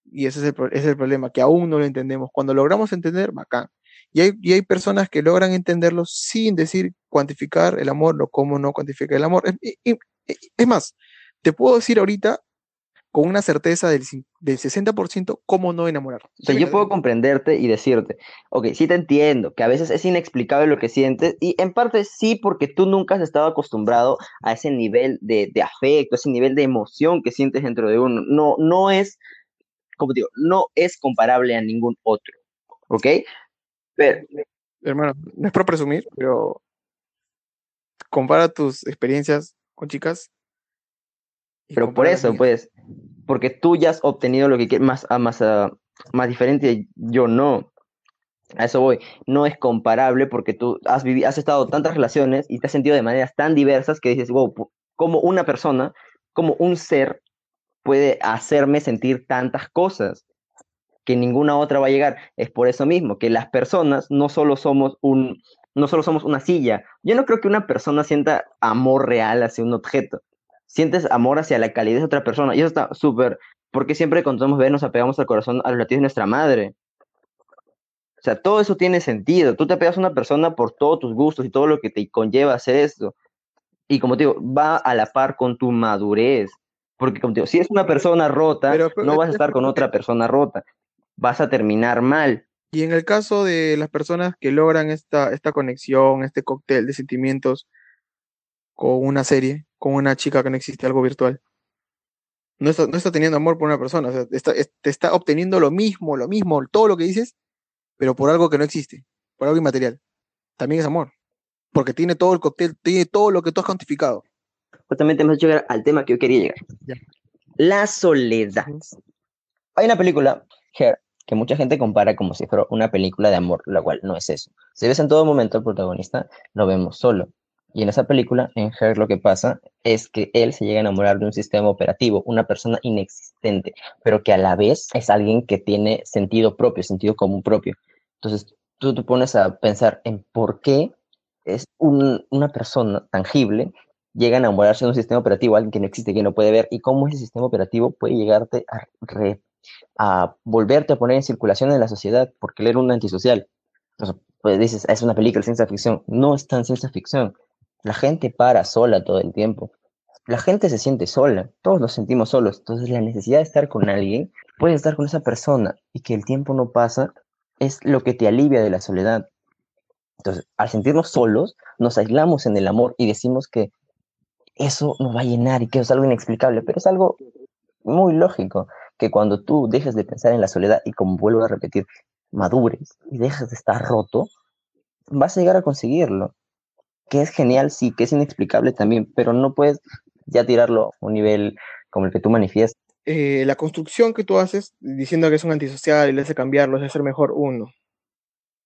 [0.06, 2.30] Y ese es el, es el problema, que aún no lo entendemos.
[2.32, 3.68] Cuando logramos entender, bacán.
[4.14, 8.58] Y hay, y hay personas que logran entenderlo sin decir cuantificar el amor o cómo
[8.58, 9.44] no cuantificar el amor.
[9.60, 9.76] Es,
[10.56, 10.96] es más,
[11.42, 12.40] te puedo decir ahorita
[13.16, 14.04] con una certeza del,
[14.42, 16.24] del 60% cómo no enamorar.
[16.26, 18.18] O sea, yo puedo comprenderte y decirte,
[18.50, 22.04] ok, sí te entiendo, que a veces es inexplicable lo que sientes, y en parte
[22.04, 26.56] sí, porque tú nunca has estado acostumbrado a ese nivel de, de afecto, ese nivel
[26.56, 28.22] de emoción que sientes dentro de uno.
[28.28, 29.18] No, no es,
[29.96, 32.34] como digo, no es comparable a ningún otro,
[32.90, 33.08] ¿ok?
[33.96, 34.28] Pero,
[34.82, 36.62] Hermano, no es por presumir, pero
[38.10, 40.30] compara tus experiencias con chicas.
[41.74, 42.70] Pero por eso, pues,
[43.26, 45.72] porque tú ya has obtenido lo que quieres, más, a más, a-
[46.14, 47.72] más diferente, yo no.
[48.58, 49.00] A eso voy.
[49.26, 52.96] No es comparable porque tú has, vivido, has estado tantas relaciones y te has sentido
[52.96, 54.54] de maneras tan diversas que dices, wow,
[54.96, 55.94] como una persona,
[56.34, 57.22] como un ser
[57.84, 60.26] puede hacerme sentir tantas cosas
[61.06, 62.18] que ninguna otra va a llegar.
[62.36, 65.42] Es por eso mismo que las personas no solo somos un,
[65.76, 66.84] no solo somos una silla.
[67.04, 70.22] Yo no creo que una persona sienta amor real hacia un objeto.
[70.76, 72.54] Sientes amor hacia la calidez de otra persona.
[72.54, 73.40] Y eso está súper,
[73.72, 76.74] porque siempre cuando somos bebés nos apegamos al corazón, a los latidos de nuestra madre.
[78.18, 79.56] O sea, todo eso tiene sentido.
[79.56, 82.10] Tú te apegas a una persona por todos tus gustos y todo lo que te
[82.10, 83.16] conlleva hacer esto.
[83.88, 86.52] Y como te digo, va a la par con tu madurez.
[86.98, 89.52] Porque como te digo, si es una persona rota, Pero- pero- no vas a estar
[89.52, 90.66] con otra persona rota.
[91.16, 92.48] Vas a terminar mal.
[92.72, 96.92] Y en el caso de las personas que logran esta, esta conexión, este cóctel de
[96.94, 97.68] sentimientos
[98.76, 101.42] con una serie, con una chica que no existe, algo virtual,
[102.60, 105.14] no está, no está teniendo amor por una persona, o sea, está, es- te está
[105.14, 107.36] obteniendo lo mismo, lo mismo, todo lo que dices,
[107.98, 109.06] pero por algo que no existe,
[109.38, 110.00] por algo inmaterial.
[110.58, 111.12] También es amor,
[111.74, 114.24] porque tiene todo el cóctel, tiene todo lo que tú has cuantificado.
[114.88, 116.58] Justamente hemos llegar al tema que yo quería llegar.
[116.82, 116.96] Ya.
[117.58, 118.66] La soledad.
[119.76, 120.46] Hay una película,
[120.78, 124.16] Her, que mucha gente compara como si fuera una película de amor, la cual no
[124.16, 124.52] es eso.
[124.74, 127.30] Si ves en todo momento al protagonista, lo vemos solo.
[127.76, 130.82] Y en esa película, en Her, lo que pasa es que él se llega a
[130.82, 133.74] enamorar de un sistema operativo, una persona inexistente,
[134.04, 137.76] pero que a la vez es alguien que tiene sentido propio, sentido común propio.
[138.22, 140.92] Entonces, tú te pones a pensar en por qué
[141.44, 143.74] es un- una persona tangible
[144.14, 146.70] llega a enamorarse de un sistema operativo, alguien que no existe, que no puede ver,
[146.72, 148.66] y cómo ese sistema operativo puede llegarte
[149.98, 153.48] a, volverte a poner en circulación en la sociedad, porque él era un antisocial.
[153.98, 156.04] Entonces, pues dices, es una película de ciencia ficción.
[156.08, 157.34] No es tan ciencia ficción.
[157.86, 159.72] La gente para sola todo el tiempo.
[160.26, 162.58] La gente se siente sola, todos nos sentimos solos.
[162.58, 166.26] Entonces, la necesidad de estar con alguien, puedes estar con esa persona y que el
[166.26, 167.14] tiempo no pasa,
[167.60, 169.30] es lo que te alivia de la soledad.
[170.18, 173.72] Entonces, al sentirnos solos, nos aislamos en el amor y decimos que
[174.56, 177.18] eso nos va a llenar y que es algo inexplicable, pero es algo
[177.84, 178.68] muy lógico,
[178.98, 181.86] que cuando tú dejes de pensar en la soledad y como vuelvo a repetir,
[182.32, 184.28] madures y dejes de estar roto,
[185.06, 186.34] vas a llegar a conseguirlo.
[187.10, 189.80] Que es genial, sí, que es inexplicable también, pero no puedes
[190.26, 191.56] ya tirarlo a un nivel
[191.90, 192.82] como el que tú manifiestas.
[193.06, 196.70] Eh, la construcción que tú haces diciendo que es un antisocial y le hace cambiar,
[196.70, 197.68] lo hace ser mejor uno.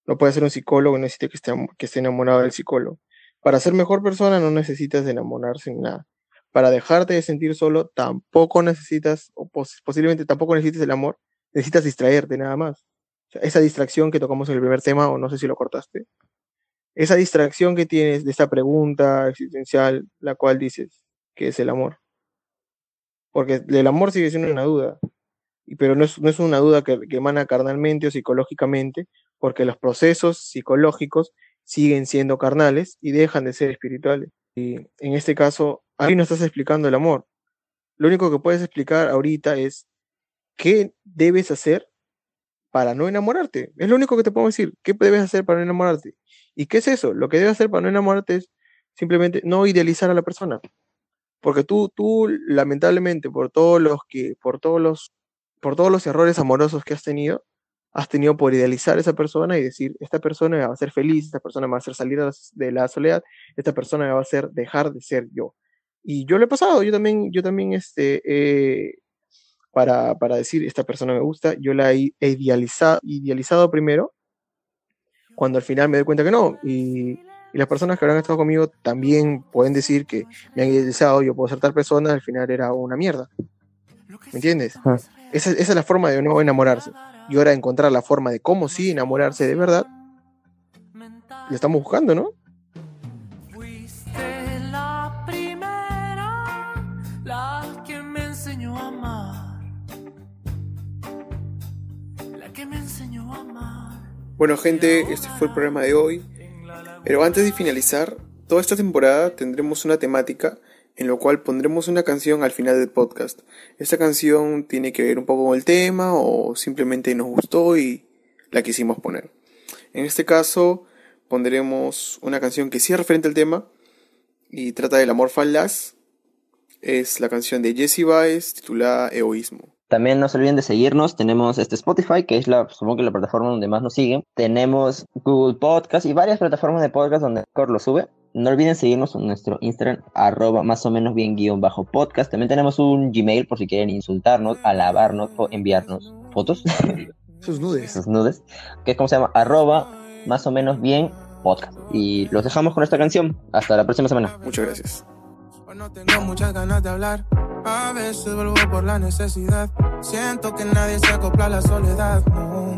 [0.06, 3.00] No puede ser un psicólogo, no necesita que esté, que esté enamorado del psicólogo.
[3.42, 6.06] Para ser mejor persona no necesitas enamorarse en nada.
[6.52, 11.18] Para dejarte de sentir solo tampoco necesitas, o pos- posiblemente tampoco necesites el amor,
[11.54, 12.86] necesitas distraerte nada más.
[13.34, 16.06] Esa distracción que tocamos en el primer tema, o no sé si lo cortaste,
[16.96, 21.04] esa distracción que tienes de esta pregunta existencial, la cual dices
[21.36, 22.00] que es el amor.
[23.32, 25.00] Porque el amor sigue siendo una duda,
[25.78, 29.78] pero no es, no es una duda que, que emana carnalmente o psicológicamente, porque los
[29.78, 31.32] procesos psicológicos
[31.64, 34.30] siguen siendo carnales y dejan de ser espirituales.
[34.56, 37.28] Y en este caso, ahí no estás explicando el amor.
[37.98, 39.88] Lo único que puedes explicar ahorita es
[40.58, 41.89] qué debes hacer
[42.72, 43.72] para no enamorarte.
[43.78, 44.74] Es lo único que te puedo decir.
[44.84, 46.16] ¿Qué debes hacer para no enamorarte?
[46.56, 47.14] ¿Y qué es eso?
[47.14, 48.50] Lo que debes hacer para no enamorarte es
[48.96, 50.60] simplemente no idealizar a la persona.
[51.42, 55.14] Porque tú, tú, lamentablemente, por todos los que, por todos los,
[55.62, 57.46] por todos los errores amorosos que has tenido,
[57.94, 61.26] has tenido por idealizar a esa persona y decir, esta persona va a hacer feliz,
[61.26, 62.20] esta persona va a hacer salir
[62.54, 63.24] de la soledad,
[63.56, 65.56] esta persona va a hacer dejar de ser yo.
[66.04, 68.22] Y yo lo he pasado, yo también, yo también, este,
[69.72, 74.14] para, para decir, esta persona me gusta, yo la he idealizado, idealizado primero,
[75.36, 76.58] cuando al final me doy cuenta que no.
[76.64, 77.20] Y,
[77.54, 81.36] y las personas que habrán estado conmigo también pueden decir que me han idealizado, yo
[81.36, 83.30] puedo ser tal persona, al final era una mierda.
[84.08, 84.78] ¿Me entiendes?
[84.86, 84.98] Ah.
[85.32, 86.92] Esa, esa es la forma de no enamorarse.
[87.30, 89.86] Y ahora encontrar la forma de cómo sí enamorarse de verdad,
[91.50, 92.32] lo estamos buscando, ¿no?
[104.40, 106.24] Bueno, gente, este fue el programa de hoy.
[107.04, 108.16] Pero antes de finalizar,
[108.48, 110.58] toda esta temporada tendremos una temática
[110.96, 113.42] en lo cual pondremos una canción al final del podcast.
[113.80, 118.08] Esta canción tiene que ver un poco con el tema o simplemente nos gustó y
[118.50, 119.30] la quisimos poner.
[119.92, 120.86] En este caso,
[121.28, 123.70] pondremos una canción que sí es referente al tema
[124.50, 125.96] y trata del amor falaz.
[126.82, 129.79] Es la canción de Jesse Baez titulada Egoísmo.
[129.90, 131.16] También no se olviden de seguirnos.
[131.16, 134.24] Tenemos este Spotify, que es la, supongo que la plataforma donde más nos siguen.
[134.36, 138.08] Tenemos Google Podcast y varias plataformas de podcast donde Cor lo sube.
[138.36, 142.30] No olviden seguirnos en nuestro Instagram, arroba más o menos bien guion bajo podcast.
[142.30, 146.64] También tenemos un Gmail por si quieren insultarnos, alabarnos o enviarnos fotos.
[147.42, 147.94] Sus nudes.
[147.94, 148.44] sus nudes,
[148.84, 149.90] que es como se llama, arroba
[150.28, 151.10] más o menos bien
[151.42, 151.74] podcast.
[151.94, 153.40] Y los dejamos con esta canción.
[153.54, 154.38] Hasta la próxima semana.
[154.44, 155.06] Muchas gracias.
[155.74, 157.49] No tengo muchas ganas de hablar.
[157.70, 159.70] A veces vuelvo por la necesidad.
[160.02, 162.26] Siento que nadie se acopla a la soledad.
[162.26, 162.78] No.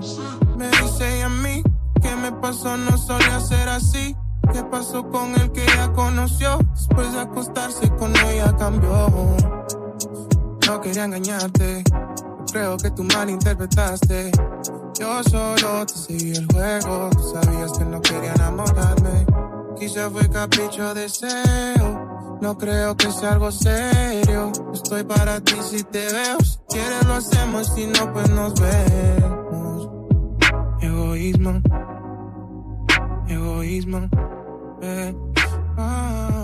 [0.57, 1.63] Me dice a mí
[2.01, 4.17] que me pasó, no solía ser así.
[4.51, 6.57] ¿Qué pasó con el que ella conoció?
[6.75, 9.07] Después de acostarse con ella cambió.
[10.67, 11.85] No quería engañarte.
[12.51, 14.31] Creo que tú malinterpretaste.
[14.99, 17.09] Yo solo te seguí el juego.
[17.33, 19.25] Sabías que no quería enamorarme.
[19.79, 22.10] Quizá fue capricho, deseo.
[22.41, 24.51] No creo que sea algo serio.
[24.73, 26.39] Estoy para ti si te veo.
[26.39, 29.89] Si quieres lo hacemos, si no, pues nos vemos.
[30.81, 31.61] Egoísmo.
[33.27, 34.09] Egoísmo.
[34.81, 35.15] Eh.
[35.77, 36.40] Ah.